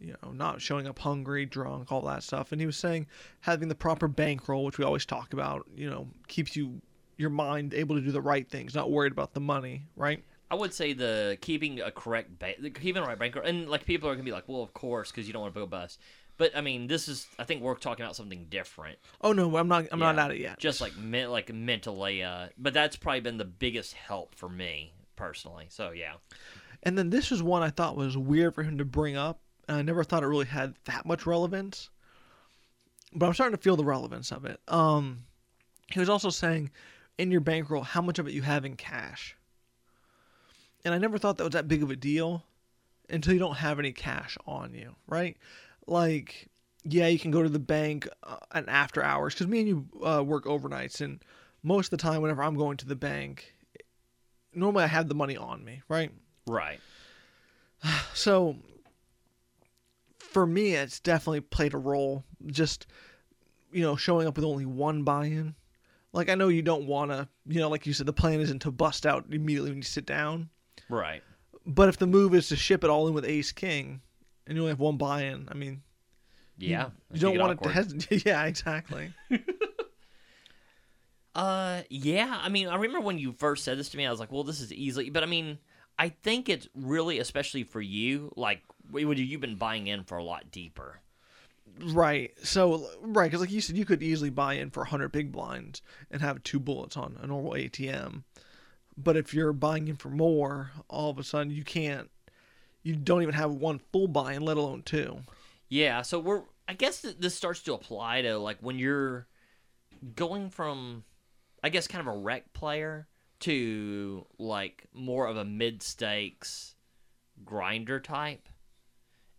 [0.00, 2.52] you know, not showing up hungry, drunk, all that stuff.
[2.52, 3.06] And he was saying
[3.40, 6.80] having the proper bankroll, which we always talk about, you know, keeps you
[7.16, 10.22] your mind able to do the right things, not worried about the money, right?
[10.50, 14.08] I would say the keeping a correct ba- keeping a right bank and like people
[14.08, 15.98] are gonna be like, well, of course, because you don't want to go bust.
[16.38, 18.98] But I mean, this is I think we're talking about something different.
[19.22, 19.86] Oh no, I'm not.
[19.90, 20.24] I'm not Yeah.
[20.26, 20.58] at it yet.
[20.58, 24.92] Just like me- like mentally, uh, but that's probably been the biggest help for me
[25.16, 25.66] personally.
[25.70, 26.12] So yeah,
[26.82, 29.76] And then this is one I thought was weird for him to bring up, and
[29.76, 31.90] I never thought it really had that much relevance.
[33.12, 34.60] But I'm starting to feel the relevance of it.
[34.68, 35.24] Um,
[35.90, 36.70] he was also saying,
[37.18, 39.36] in your bankroll, how much of it you have in cash.
[40.84, 42.44] And I never thought that was that big of a deal
[43.08, 45.36] until you don't have any cash on you, right?
[45.86, 46.48] Like,
[46.84, 49.86] yeah, you can go to the bank uh, and after hours because me and you
[50.04, 51.20] uh, work overnights, and
[51.62, 53.54] most of the time, whenever I'm going to the bank,
[54.54, 56.10] normally I have the money on me, right?
[56.46, 56.80] right.
[58.14, 58.56] So
[60.36, 62.22] for me, it's definitely played a role.
[62.44, 62.86] Just
[63.72, 65.54] you know, showing up with only one buy-in.
[66.12, 68.58] Like I know you don't want to, you know, like you said, the plan isn't
[68.60, 70.50] to bust out immediately when you sit down.
[70.90, 71.22] Right.
[71.64, 74.02] But if the move is to ship it all in with Ace King,
[74.46, 75.80] and you only have one buy-in, I mean,
[76.58, 76.84] Yeah.
[76.84, 77.70] you, Make don't want awkward.
[77.70, 78.24] it to hesitate.
[78.26, 79.14] yeah, exactly.
[81.34, 82.38] Uh, yeah.
[82.42, 84.44] I mean, I remember when you first said this to me, I was like, well,
[84.44, 85.10] this is easily.
[85.10, 85.58] But I mean,
[85.98, 90.24] I think it's really, especially for you, like when you've been buying in for a
[90.24, 91.00] lot deeper.
[91.80, 92.32] Right.
[92.42, 95.82] So right, because like you said, you could easily buy in for 100 big blinds
[96.10, 98.22] and have two bullets on a normal ATM.
[98.96, 102.10] But if you're buying in for more, all of a sudden you can't.
[102.82, 105.18] You don't even have one full buy-in, let alone two.
[105.68, 106.02] Yeah.
[106.02, 109.26] So we're, I guess this starts to apply to like when you're
[110.14, 111.04] going from,
[111.62, 113.08] I guess, kind of a rec player
[113.40, 116.74] to like more of a mid stakes
[117.44, 118.48] grinder type.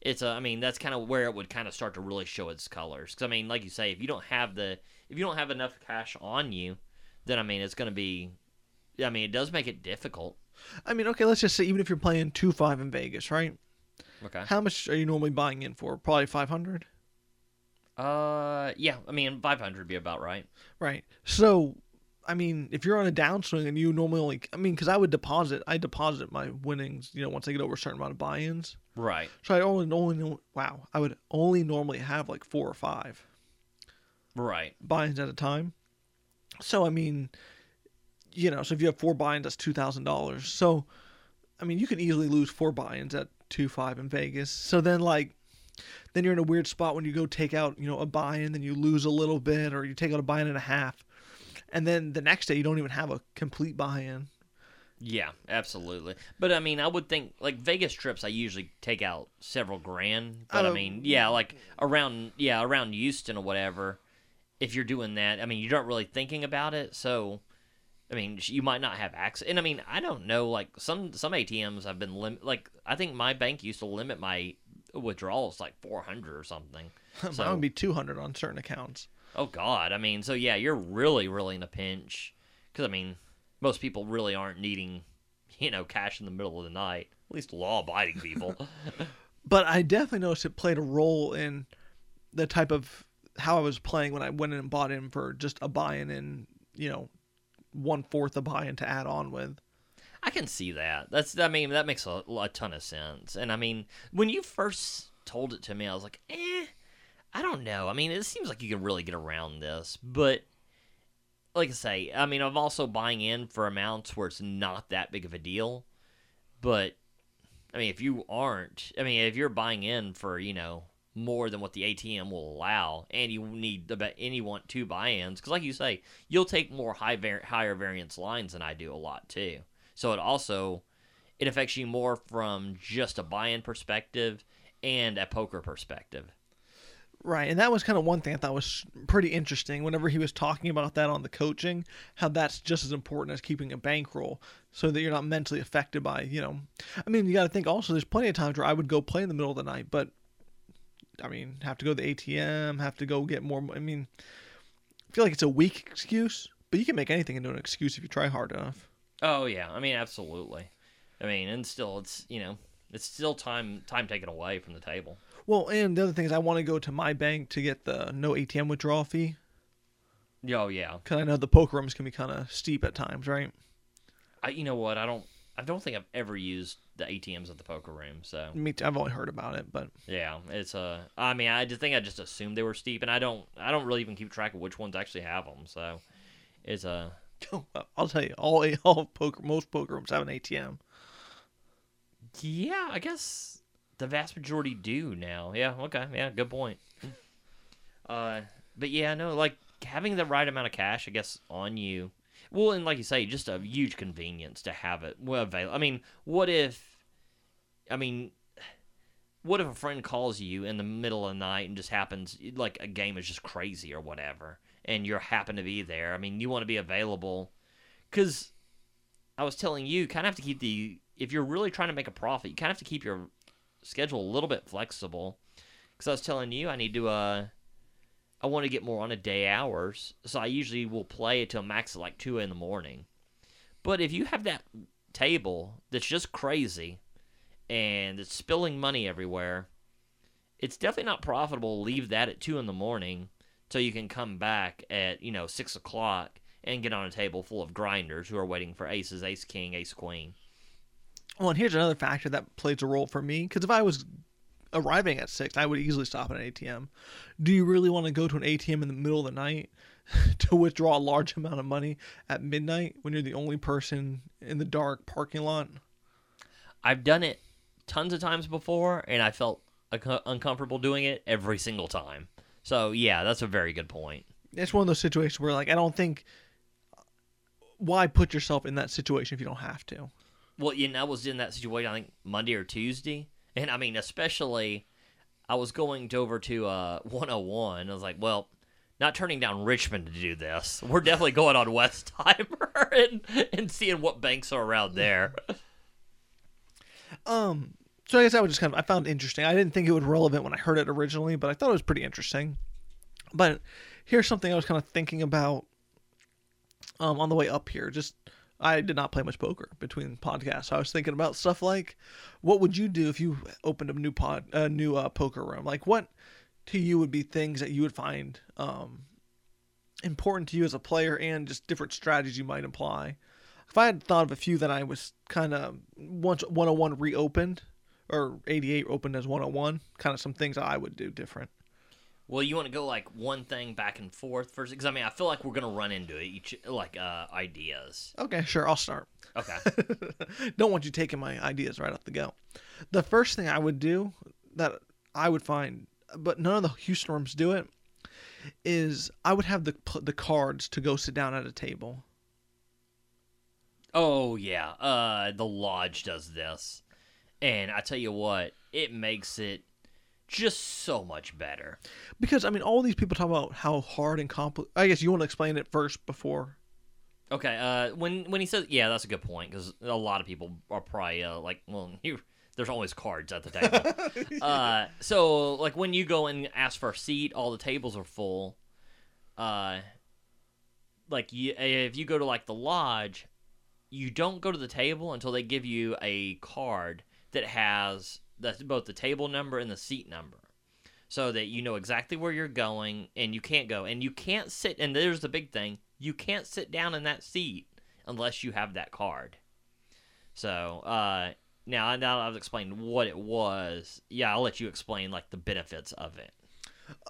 [0.08, 2.26] It's a, I mean, that's kind of where it would kind of start to really
[2.26, 3.14] show its colors.
[3.14, 5.52] Because I mean, like you say, if you don't have the, if you don't have
[5.52, 6.78] enough cash on you,
[7.26, 8.32] then I mean, it's going to be,
[9.04, 10.38] I mean, it does make it difficult.
[10.86, 13.58] I mean, okay, let's just say even if you're playing two five in Vegas, right?
[14.24, 14.44] Okay.
[14.46, 15.98] How much are you normally buying in for?
[15.98, 16.86] Probably 500.
[17.98, 18.98] Uh, yeah.
[19.08, 20.46] I mean, five hundred would be about right.
[20.80, 21.04] Right.
[21.26, 21.76] So,
[22.28, 24.98] I mean, if you're on a downswing and you normally only, I mean, because I
[24.98, 28.12] would deposit, I deposit my winnings, you know, once I get over a certain amount
[28.12, 28.76] of buy-ins.
[28.96, 29.30] Right.
[29.44, 33.26] So I only, only, wow, I would only normally have like four or five
[34.36, 34.76] Right.
[34.82, 35.74] buy-ins at a time.
[36.62, 37.30] So I mean,
[38.34, 40.48] you know, so if you have four buy-ins, that's two thousand dollars.
[40.48, 40.86] So,
[41.60, 44.50] I mean, you could easily lose four buy-ins at two five in Vegas.
[44.52, 45.34] So then, like,
[46.14, 48.52] then you're in a weird spot when you go take out, you know, a buy-in,
[48.52, 51.06] then you lose a little bit, or you take out a buy-in and a half,
[51.72, 54.28] and then the next day you don't even have a complete buy-in.
[55.00, 56.16] Yeah, absolutely.
[56.40, 58.24] But I mean, I would think like Vegas trips.
[58.24, 60.48] I usually take out several grand.
[60.52, 60.74] But I Oh.
[60.74, 64.00] mean, yeah, like around yeah around Houston or whatever.
[64.60, 66.96] If you're doing that, I mean, you aren't really thinking about it.
[66.96, 67.42] So,
[68.12, 69.48] I mean, you might not have access.
[69.48, 70.50] And I mean, I don't know.
[70.50, 74.20] Like some some ATMs have been lim- like I think my bank used to limit
[74.20, 74.56] my
[74.96, 76.90] withdrawals like 400 or something.
[77.24, 79.08] Mine So- would be two hundred on certain accounts.
[79.38, 82.34] Oh God, I mean, so yeah, you're really, really in a pinch.
[82.72, 83.16] Because I mean,
[83.62, 85.04] most people really aren't needing,
[85.60, 87.08] you know, cash in the middle of the night.
[87.30, 88.56] At least law-abiding people.
[89.46, 91.66] but I definitely noticed it played a role in
[92.34, 93.06] the type of
[93.38, 96.10] how I was playing when I went in and bought in for just a buy-in
[96.10, 97.10] and you know
[97.72, 99.60] one fourth a buy-in to add on with.
[100.24, 101.12] I can see that.
[101.12, 103.36] That's, I mean, that makes a, a ton of sense.
[103.36, 106.66] And I mean, when you first told it to me, I was like, eh,
[107.38, 107.88] I don't know.
[107.88, 110.42] I mean, it seems like you can really get around this, but.
[111.56, 115.12] Like I say, I mean, I'm also buying in for amounts where it's not that
[115.12, 115.86] big of a deal,
[116.62, 116.96] but
[117.74, 120.84] I mean, if you aren't, I mean, if you're buying in for you know
[121.16, 125.40] more than what the ATM will allow, and you need and you want two buy-ins,
[125.40, 128.94] because like you say, you'll take more high var- higher variance lines than I do
[128.94, 129.62] a lot too.
[129.96, 130.84] So it also
[131.40, 134.46] it affects you more from just a buy-in perspective
[134.84, 136.32] and a poker perspective.
[137.24, 139.84] Right, and that was kind of one thing I thought was pretty interesting.
[139.84, 141.84] Whenever he was talking about that on the coaching,
[142.16, 144.42] how that's just as important as keeping a bankroll,
[144.72, 146.60] so that you're not mentally affected by, you know.
[147.06, 147.92] I mean, you got to think also.
[147.92, 149.88] There's plenty of times where I would go play in the middle of the night,
[149.92, 150.10] but
[151.22, 153.64] I mean, have to go to the ATM, have to go get more.
[153.76, 157.50] I mean, I feel like it's a weak excuse, but you can make anything into
[157.50, 158.88] an excuse if you try hard enough.
[159.22, 160.70] Oh yeah, I mean absolutely.
[161.20, 162.58] I mean, and still, it's you know,
[162.94, 165.18] it's still time time taken away from the table.
[165.48, 167.86] Well, and the other thing is, I want to go to my bank to get
[167.86, 169.38] the no ATM withdrawal fee
[170.50, 173.28] Oh yeah, because I know the poker rooms can be kind of steep at times,
[173.28, 173.52] right?
[174.44, 175.26] I you know what I don't
[175.58, 178.20] I don't think I've ever used the ATMs at the poker room.
[178.22, 181.66] So Me, too, I've only heard about it, but yeah, it's uh, I mean, I
[181.66, 184.16] just think I just assumed they were steep, and I don't I don't really even
[184.16, 185.66] keep track of which ones actually have them.
[185.66, 186.02] So
[186.64, 187.12] it's a
[187.98, 190.80] I'll tell you, all all poker, most poker rooms have an ATM.
[192.40, 193.64] Yeah, I guess
[193.98, 195.54] the vast majority do now.
[195.54, 196.80] Yeah, okay, yeah, good point.
[198.10, 198.42] uh,
[198.78, 202.12] but yeah, no, like having the right amount of cash, I guess, on you.
[202.52, 205.76] Well, and like you say, just a huge convenience to have it well available.
[205.76, 206.98] I mean, what if?
[207.90, 208.32] I mean,
[209.44, 212.38] what if a friend calls you in the middle of the night and just happens
[212.56, 216.14] like a game is just crazy or whatever, and you happen to be there?
[216.14, 217.52] I mean, you want to be available
[218.10, 218.52] because
[219.38, 221.90] I was telling you, you kind of have to keep the if you're really trying
[221.90, 223.30] to make a profit, you kind of have to keep your
[223.88, 225.40] schedule a little bit flexible.
[225.94, 227.48] Because I was telling you, I need to uh,
[228.42, 231.62] I want to get more on a day hours, so I usually will play a
[231.64, 233.06] max of like two in the morning.
[233.82, 234.64] But if you have that
[235.14, 237.00] table that's just crazy
[237.70, 239.68] and it's spilling money everywhere,
[240.60, 243.30] it's definitely not profitable to leave that at two in the morning
[243.70, 247.44] so you can come back at you know six o'clock and get on a table
[247.44, 250.34] full of grinders who are waiting for aces, ace king, ace queen.
[251.40, 254.06] Well, and here's another factor that plays a role for me because if I was
[254.74, 256.88] arriving at six, I would easily stop at an ATM.
[257.42, 259.70] Do you really want to go to an ATM in the middle of the night
[260.40, 261.98] to withdraw a large amount of money
[262.30, 265.70] at midnight when you're the only person in the dark parking lot?
[266.84, 267.40] I've done it
[267.86, 269.62] tons of times before, and I felt
[269.92, 272.28] un- uncomfortable doing it every single time.
[272.64, 274.26] So yeah, that's a very good point.
[274.54, 276.26] It's one of those situations where, like, I don't think
[276.98, 277.02] uh,
[277.78, 280.10] why put yourself in that situation if you don't have to.
[280.60, 281.92] Well, you know, I was in that situation.
[281.92, 284.88] I think Monday or Tuesday, and I mean, especially,
[285.48, 287.90] I was going to, over to uh, 101.
[287.90, 288.50] I was like, well,
[289.00, 290.82] not turning down Richmond to do this.
[290.82, 295.36] We're definitely going on Westheimer and and seeing what banks are around there.
[297.26, 297.74] Um,
[298.08, 299.46] so I guess I was just kind of I found interesting.
[299.46, 301.74] I didn't think it was relevant when I heard it originally, but I thought it
[301.74, 302.58] was pretty interesting.
[303.34, 303.62] But
[304.06, 305.66] here's something I was kind of thinking about
[307.00, 307.90] um, on the way up here.
[307.90, 308.16] Just
[308.60, 310.72] I did not play much poker between podcasts.
[310.72, 311.96] I was thinking about stuff like,
[312.42, 315.64] what would you do if you opened a new pod, a new uh, poker room?
[315.64, 316.10] Like, what
[316.68, 319.04] to you would be things that you would find um,
[320.04, 323.18] important to you as a player, and just different strategies you might apply.
[323.70, 327.62] If I had thought of a few that I was kind of once 101 reopened
[328.10, 331.50] or 88 opened as 101, kind of some things I would do different.
[332.30, 335.06] Well, you want to go like one thing back and forth first, because I mean,
[335.06, 338.14] I feel like we're gonna run into it each like uh, ideas.
[338.20, 339.08] Okay, sure, I'll start.
[339.36, 339.58] Okay.
[340.58, 342.34] Don't want you taking my ideas right off the go.
[342.92, 344.12] The first thing I would do
[344.56, 344.74] that
[345.16, 347.68] I would find, but none of the Houston do it,
[348.66, 352.04] is I would have the the cards to go sit down at a table.
[353.94, 356.84] Oh yeah, uh, the lodge does this,
[357.42, 359.64] and I tell you what, it makes it
[360.28, 361.80] just so much better.
[362.20, 364.72] Because I mean, all these people talk about how hard and complicated.
[364.76, 366.58] I guess you want to explain it first before.
[367.32, 370.28] Okay, uh, when when he says, yeah, that's a good point because a lot of
[370.28, 372.20] people are probably uh, like, well, you,
[372.56, 374.40] there's always cards at the table.
[374.42, 378.04] uh, so like when you go and ask for a seat, all the tables are
[378.04, 378.58] full.
[379.38, 379.80] Uh,
[381.10, 383.28] like you, if you go to like the lodge,
[383.90, 388.64] you don't go to the table until they give you a card that has that's
[388.64, 390.38] both the table number and the seat number
[391.10, 394.52] so that you know exactly where you're going and you can't go and you can't
[394.52, 397.68] sit and there's the big thing you can't sit down in that seat
[398.06, 399.38] unless you have that card
[400.34, 401.32] so uh
[401.66, 405.92] now now i've explained what it was yeah i'll let you explain like the benefits
[405.94, 406.32] of it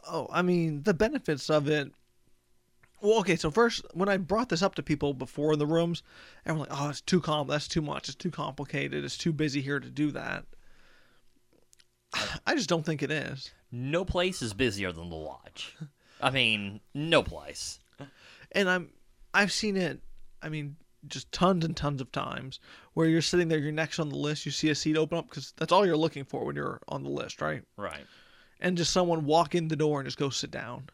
[0.08, 1.92] Oh, I mean, the benefits of it.
[3.02, 6.02] Well, okay, so first, when I brought this up to people before in the rooms,
[6.46, 7.48] everyone like, "Oh, it's too com.
[7.48, 8.10] That's too much.
[8.10, 9.04] It's too complicated.
[9.06, 10.46] It's too busy here to do that."
[12.46, 13.52] I just don't think it is.
[13.72, 15.76] no place is busier than the lodge
[16.22, 17.80] i mean no place
[18.54, 18.90] And I'm,
[19.34, 20.00] I've seen it.
[20.42, 22.62] I mean, just tons and tons of times
[22.94, 25.28] where you're sitting there, you're next on the list, you see a seat open up
[25.30, 27.64] because that's all you're looking for when you're on the list, right?
[27.76, 28.06] right
[28.62, 30.90] And just someone walk in the door and just go sit down.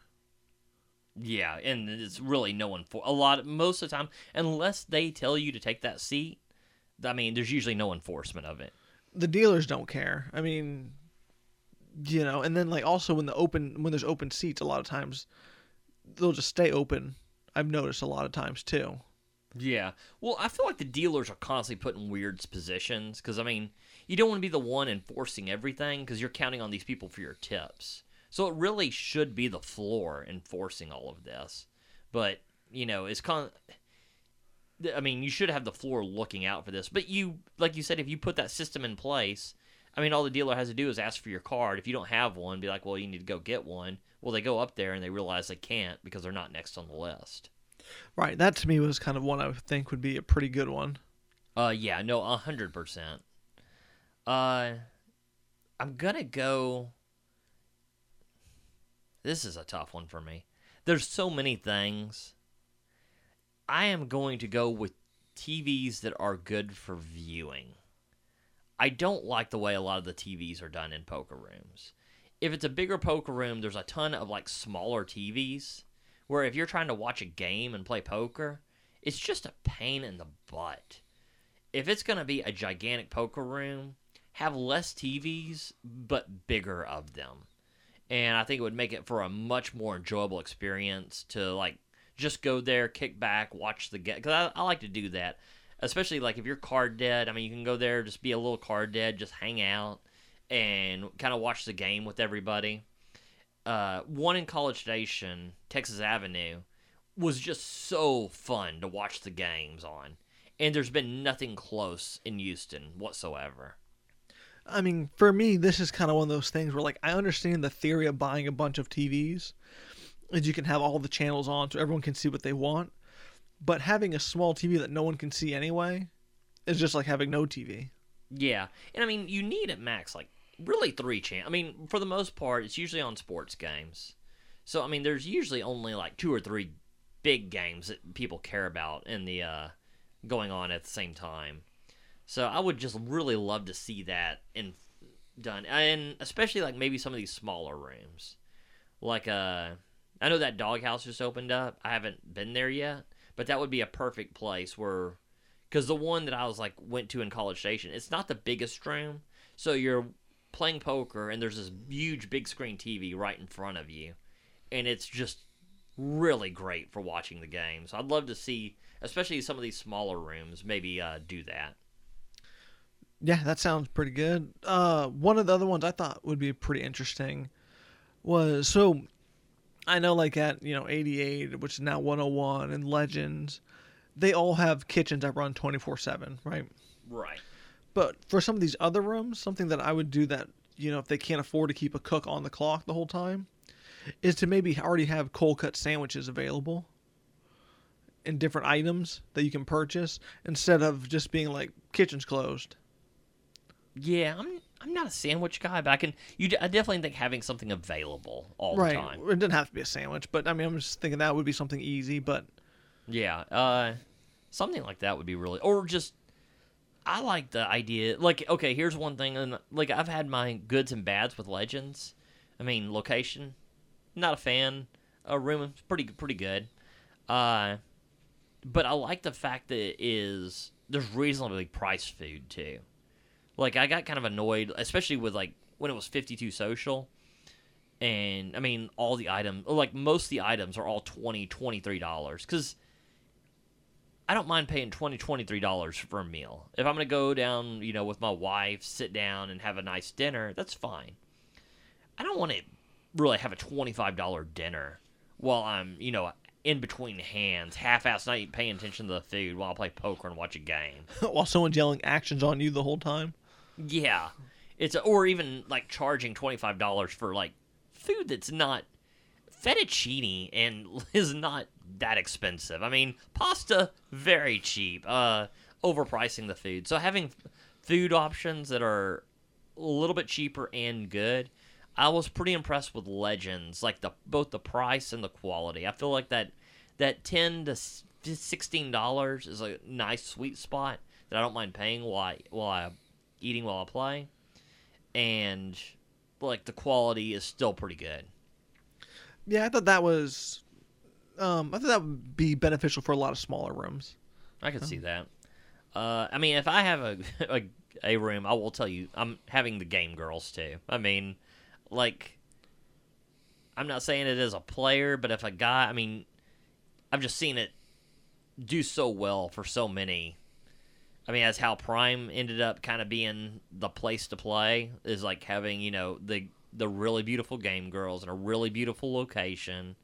[1.16, 3.46] Yeah, and it's really no one for a lot.
[3.46, 6.38] Most of the time, unless they tell you to take that seat,
[7.04, 8.72] I mean, there's usually no enforcement of it.
[9.14, 10.28] the dealers don't care.
[10.34, 10.92] I mean,
[12.06, 14.80] you know, and then like also when the open when there's open seats, a lot
[14.80, 15.26] of times
[16.16, 17.14] they'll just stay open.
[17.54, 18.98] I've noticed a lot of times too.
[19.56, 19.92] Yeah.
[20.20, 23.70] Well, I feel like the dealers are constantly put in weird positions because I mean,
[24.06, 27.08] you don't want to be the one enforcing everything because you're counting on these people
[27.08, 28.02] for your tips.
[28.30, 31.66] So it really should be the floor enforcing all of this.
[32.10, 32.40] But
[32.70, 33.50] you know, it's con.
[34.94, 36.88] I mean, you should have the floor looking out for this.
[36.88, 39.54] But you, like you said, if you put that system in place,
[39.96, 41.78] I mean, all the dealer has to do is ask for your card.
[41.78, 43.98] If you don't have one, be like, well, you need to go get one.
[44.20, 46.88] Well, they go up there and they realize they can't because they're not next on
[46.88, 47.50] the list.
[48.16, 48.36] Right.
[48.38, 50.68] That to me was kind of one I would think would be a pretty good
[50.68, 50.98] one.
[51.56, 53.22] Uh, yeah, no, a hundred percent.
[54.26, 54.72] Uh,
[55.78, 56.90] I'm gonna go.
[59.22, 60.46] This is a tough one for me.
[60.84, 62.34] There's so many things.
[63.68, 64.92] I am going to go with
[65.36, 67.74] TVs that are good for viewing.
[68.78, 71.92] I don't like the way a lot of the TVs are done in poker rooms.
[72.40, 75.84] If it's a bigger poker room, there's a ton of like smaller TVs
[76.26, 78.60] where if you're trying to watch a game and play poker,
[79.02, 81.00] it's just a pain in the butt.
[81.72, 83.96] If it's going to be a gigantic poker room,
[84.32, 87.46] have less TVs but bigger of them.
[88.10, 91.78] And I think it would make it for a much more enjoyable experience to like
[92.16, 94.16] just go there, kick back, watch the game.
[94.16, 95.38] Because I, I like to do that,
[95.80, 97.28] especially like if you're card dead.
[97.28, 100.00] I mean, you can go there, just be a little card dead, just hang out
[100.50, 102.84] and kind of watch the game with everybody.
[103.66, 106.58] Uh, one in College Station, Texas Avenue,
[107.16, 110.16] was just so fun to watch the games on.
[110.60, 113.76] And there's been nothing close in Houston whatsoever.
[114.66, 117.12] I mean, for me, this is kind of one of those things where, like, I
[117.12, 119.52] understand the theory of buying a bunch of TVs,
[120.30, 122.92] is you can have all the channels on so everyone can see what they want.
[123.64, 126.08] But having a small TV that no one can see anyway
[126.66, 127.90] is just like having no TV.
[128.30, 131.48] Yeah, and I mean, you need at max like really three channels.
[131.48, 134.14] I mean, for the most part, it's usually on sports games.
[134.64, 136.72] So I mean, there's usually only like two or three
[137.22, 139.68] big games that people care about in the uh,
[140.26, 141.62] going on at the same time.
[142.26, 144.74] So I would just really love to see that in
[145.40, 148.36] done, and especially like maybe some of these smaller rooms,
[149.00, 149.70] like uh,
[150.20, 151.78] I know that doghouse just opened up.
[151.84, 153.04] I haven't been there yet,
[153.36, 155.14] but that would be a perfect place where,
[155.68, 158.34] because the one that I was like went to in College Station, it's not the
[158.34, 159.22] biggest room,
[159.56, 160.06] so you're
[160.52, 164.14] playing poker and there's this huge big screen TV right in front of you,
[164.70, 165.40] and it's just
[165.96, 167.86] really great for watching the game.
[167.86, 171.74] So I'd love to see, especially some of these smaller rooms, maybe uh, do that.
[173.20, 174.52] Yeah, that sounds pretty good.
[174.62, 177.48] Uh, one of the other ones I thought would be pretty interesting
[178.22, 179.02] was so
[179.86, 183.60] I know like at you know 88, which is now 101, and Legends,
[184.16, 186.64] they all have kitchens that run 24 seven, right?
[187.08, 187.40] Right.
[187.92, 190.98] But for some of these other rooms, something that I would do that you know
[190.98, 193.46] if they can't afford to keep a cook on the clock the whole time,
[194.22, 196.86] is to maybe already have cold cut sandwiches available
[198.24, 202.76] in different items that you can purchase instead of just being like kitchen's closed.
[203.94, 206.14] Yeah, I'm I'm not a sandwich guy, but I can.
[206.36, 208.90] You, I definitely think having something available all right.
[208.90, 209.20] the time.
[209.30, 211.46] It doesn't have to be a sandwich, but I mean, I'm just thinking that would
[211.46, 212.18] be something easy.
[212.18, 212.44] But
[213.08, 213.94] Yeah, uh,
[214.50, 216.14] something like that would be really, or just.
[217.06, 218.16] I like the idea.
[218.18, 222.14] Like, okay, here's one thing, and like I've had my goods and bads with Legends.
[222.58, 223.54] I mean, location,
[224.14, 224.86] not a fan.
[225.26, 226.68] A room, pretty pretty good.
[227.28, 227.76] Uh,
[228.64, 232.78] but I like the fact that it is there's reasonably priced food too.
[233.56, 237.08] Like I got kind of annoyed, especially with like when it was 52 social.
[238.00, 242.40] And I mean, all the items, like most of the items are all 20 $23.
[242.40, 242.76] Because
[244.28, 246.66] I don't mind paying 20 $23 for a meal.
[246.76, 249.78] If I'm going to go down, you know, with my wife, sit down and have
[249.78, 251.12] a nice dinner, that's fine.
[252.18, 252.62] I don't want to
[253.16, 254.98] really have a $25 dinner
[255.38, 256.32] while I'm, you know,
[256.64, 260.36] in between hands, half-assed, not paying attention to the food while I play poker and
[260.36, 261.04] watch a game.
[261.20, 263.34] while someone's yelling actions on you the whole time.
[263.76, 264.30] Yeah,
[264.78, 267.52] it's or even like charging twenty five dollars for like
[267.92, 268.84] food that's not
[269.64, 271.66] fettuccine and is not
[271.98, 272.82] that expensive.
[272.82, 275.04] I mean, pasta very cheap.
[275.06, 275.46] Uh,
[275.82, 276.88] overpricing the food.
[276.88, 277.30] So having
[277.82, 279.22] food options that are
[279.76, 281.50] a little bit cheaper and good.
[281.96, 285.86] I was pretty impressed with Legends, like the both the price and the quality.
[285.86, 286.50] I feel like that
[286.98, 290.98] that ten to sixteen dollars is a nice sweet spot
[291.30, 292.90] that I don't mind paying while I, while I
[293.40, 294.28] eating while I play,
[295.14, 295.78] and
[296.40, 298.24] like the quality is still pretty good.
[299.46, 300.62] Yeah, I thought that was.
[301.38, 304.16] Um, I thought that would be beneficial for a lot of smaller rooms.
[304.62, 305.26] I could see that.
[305.94, 307.18] Uh, I mean, if I have a,
[307.54, 307.62] a
[308.02, 310.76] a room, I will tell you, I'm having the game girls too.
[310.88, 311.36] I mean,
[311.90, 312.38] like,
[313.76, 316.24] I'm not saying it as a player, but if a guy, I mean,
[317.12, 317.70] I've just seen it
[318.62, 320.36] do so well for so many.
[321.26, 325.22] I mean, that's how Prime ended up kind of being the place to play is
[325.22, 329.96] like having you know the the really beautiful game girls and a really beautiful location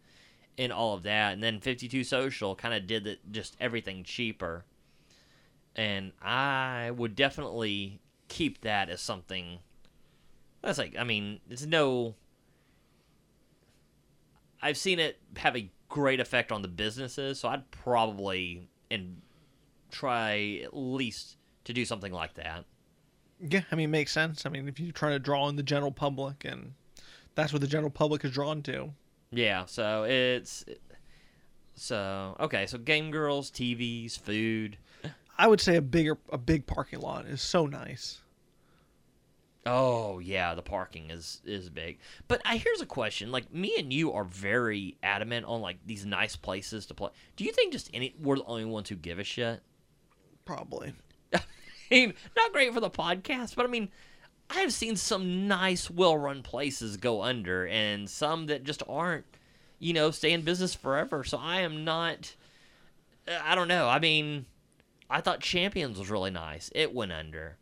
[0.56, 4.64] and all of that, and then 52 Social kind of did just everything cheaper.
[5.74, 9.60] And I would definitely keep that as something.
[10.62, 12.14] That's like, I mean, it's no.
[14.60, 17.40] I've seen it have a great effect on the businesses.
[17.40, 19.22] So I'd probably and
[19.90, 22.64] try at least to do something like that.
[23.40, 24.44] Yeah, I mean, it makes sense.
[24.44, 26.74] I mean, if you're trying to draw in the general public, and
[27.34, 28.92] that's what the general public is drawn to.
[29.30, 30.64] Yeah, so it's
[31.74, 32.66] so okay.
[32.66, 34.76] So game girls, TVs, food.
[35.38, 38.20] I would say a bigger, a big parking lot is so nice.
[39.66, 41.98] Oh yeah, the parking is is big.
[42.28, 46.04] But I here's a question: like me and you are very adamant on like these
[46.04, 47.10] nice places to play.
[47.36, 49.62] Do you think just any we're the only ones who give a shit?
[50.50, 50.94] Probably.
[51.32, 51.40] I
[51.92, 53.88] mean, not great for the podcast, but I mean,
[54.50, 59.26] I have seen some nice, well-run places go under, and some that just aren't,
[59.78, 61.22] you know, stay in business forever.
[61.22, 62.34] So I am not.
[63.44, 63.88] I don't know.
[63.88, 64.46] I mean,
[65.08, 66.68] I thought Champions was really nice.
[66.74, 67.56] It went under.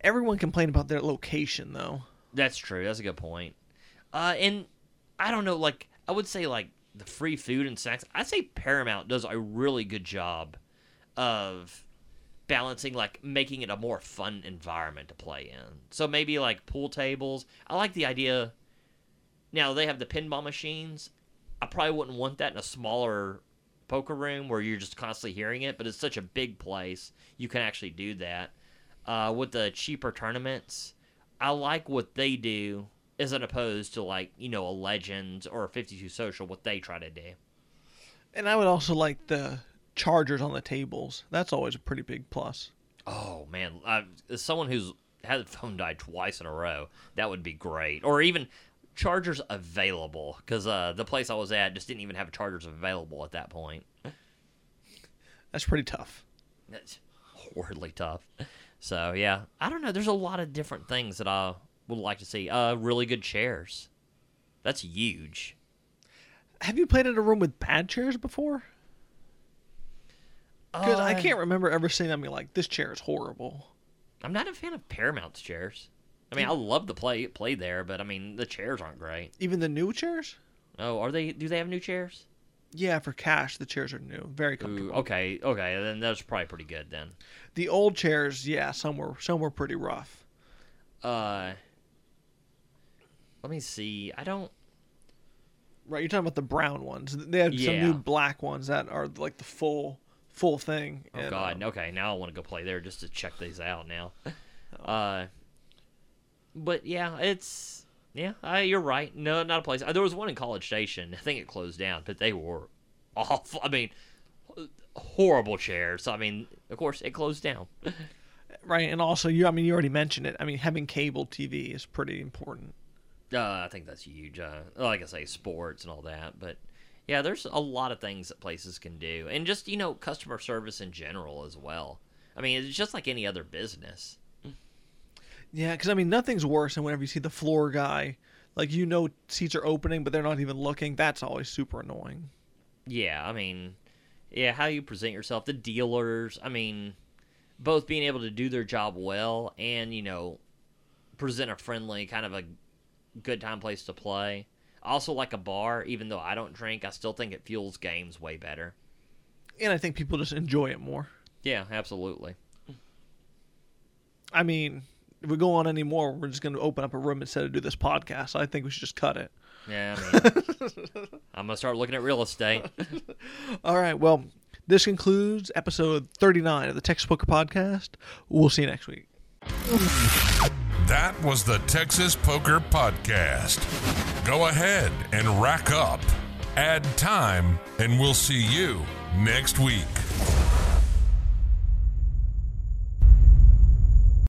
[0.00, 2.00] Everyone complained about their location, though.
[2.32, 2.84] That's true.
[2.84, 3.56] That's a good point.
[4.14, 4.64] Uh, and
[5.18, 8.06] I don't know, like I would say, like the free food and snacks.
[8.14, 10.56] I'd say Paramount does a really good job
[11.16, 11.84] of
[12.48, 15.80] balancing, like making it a more fun environment to play in.
[15.90, 17.46] So maybe like pool tables.
[17.66, 18.52] I like the idea.
[19.52, 21.10] Now they have the pinball machines.
[21.60, 23.40] I probably wouldn't want that in a smaller
[23.88, 27.48] poker room where you're just constantly hearing it, but it's such a big place you
[27.48, 28.50] can actually do that.
[29.06, 30.94] Uh, with the cheaper tournaments,
[31.40, 32.88] I like what they do
[33.18, 36.98] as opposed to like you know a Legends or a 52 Social what they try
[36.98, 37.32] to do.
[38.34, 39.60] And I would also like the
[39.96, 41.24] chargers on the tables.
[41.30, 42.70] That's always a pretty big plus.
[43.06, 44.92] Oh man, I, as someone who's
[45.24, 48.04] had a phone die twice in a row, that would be great.
[48.04, 48.46] Or even
[48.94, 53.24] chargers available because uh, the place I was at just didn't even have chargers available
[53.24, 53.84] at that point.
[55.52, 56.24] That's pretty tough.
[56.68, 58.26] That's horribly tough.
[58.78, 59.92] So yeah, I don't know.
[59.92, 61.54] There's a lot of different things that I
[61.88, 62.50] would like to see.
[62.50, 63.88] Uh, really good chairs.
[64.62, 65.56] That's huge.
[66.62, 68.64] Have you played in a room with bad chairs before?
[70.80, 73.68] Because I Uh, can't remember ever seeing them be like, this chair is horrible.
[74.22, 75.88] I'm not a fan of Paramount's chairs.
[76.32, 79.30] I mean, I love the play play there, but I mean, the chairs aren't great.
[79.38, 80.36] Even the new chairs?
[80.78, 81.32] Oh, are they?
[81.32, 82.24] Do they have new chairs?
[82.72, 84.28] Yeah, for cash, the chairs are new.
[84.34, 84.92] Very Ooh, comfortable.
[84.96, 87.10] okay, okay, then that's probably pretty good then.
[87.54, 90.24] The old chairs, yeah, some were some were pretty rough.
[91.02, 91.52] Uh,
[93.42, 94.12] let me see.
[94.18, 94.50] I don't.
[95.88, 97.16] Right, you're talking about the brown ones.
[97.16, 100.00] They have some new black ones that are like the full
[100.36, 101.04] full thing.
[101.14, 101.56] Oh and, God.
[101.56, 104.12] um, Okay, now I want to go play there just to check these out now.
[104.84, 105.26] Uh,
[106.54, 108.32] but yeah, it's yeah.
[108.42, 109.14] Uh, you're right.
[109.16, 109.80] No, not a place.
[109.80, 111.14] Uh, there was one in College Station.
[111.14, 112.68] I think it closed down, but they were
[113.16, 113.60] awful.
[113.62, 113.90] I mean,
[114.96, 116.06] horrible chairs.
[116.08, 117.68] I mean, of course, it closed down.
[118.64, 119.46] right, and also you.
[119.46, 120.36] I mean, you already mentioned it.
[120.40, 122.74] I mean, having cable TV is pretty important.
[123.32, 124.38] Uh, I think that's huge.
[124.38, 126.38] Uh, like I say, sports and all that.
[126.38, 126.56] But
[127.08, 130.38] yeah, there's a lot of things that places can do, and just you know, customer
[130.38, 132.00] service in general as well.
[132.36, 134.18] I mean, it's just like any other business.
[135.52, 138.16] Yeah, because I mean, nothing's worse than whenever you see the floor guy,
[138.56, 140.96] like you know, seats are opening, but they're not even looking.
[140.96, 142.28] That's always super annoying.
[142.86, 143.76] Yeah, I mean,
[144.30, 146.38] yeah, how you present yourself, the dealers.
[146.42, 146.94] I mean,
[147.58, 150.40] both being able to do their job well and you know,
[151.18, 152.42] present a friendly kind of a
[153.22, 154.46] good time place to play.
[154.86, 158.20] Also, like a bar, even though I don't drink, I still think it fuels games
[158.20, 158.74] way better.
[159.60, 161.08] And I think people just enjoy it more.
[161.42, 162.36] Yeah, absolutely.
[164.32, 164.82] I mean,
[165.22, 167.52] if we go on anymore, we're just going to open up a room instead of
[167.52, 168.30] do this podcast.
[168.30, 169.30] So I think we should just cut it.
[169.68, 172.64] Yeah, I mean, I'm gonna start looking at real estate.
[173.64, 173.98] All right.
[173.98, 174.24] Well,
[174.68, 177.90] this concludes episode 39 of the Texas Poker Podcast.
[178.28, 179.08] We'll see you next week.
[180.86, 184.15] That was the Texas Poker Podcast.
[184.26, 186.00] Go ahead and rack up,
[186.56, 188.84] add time, and we'll see you
[189.16, 189.86] next week.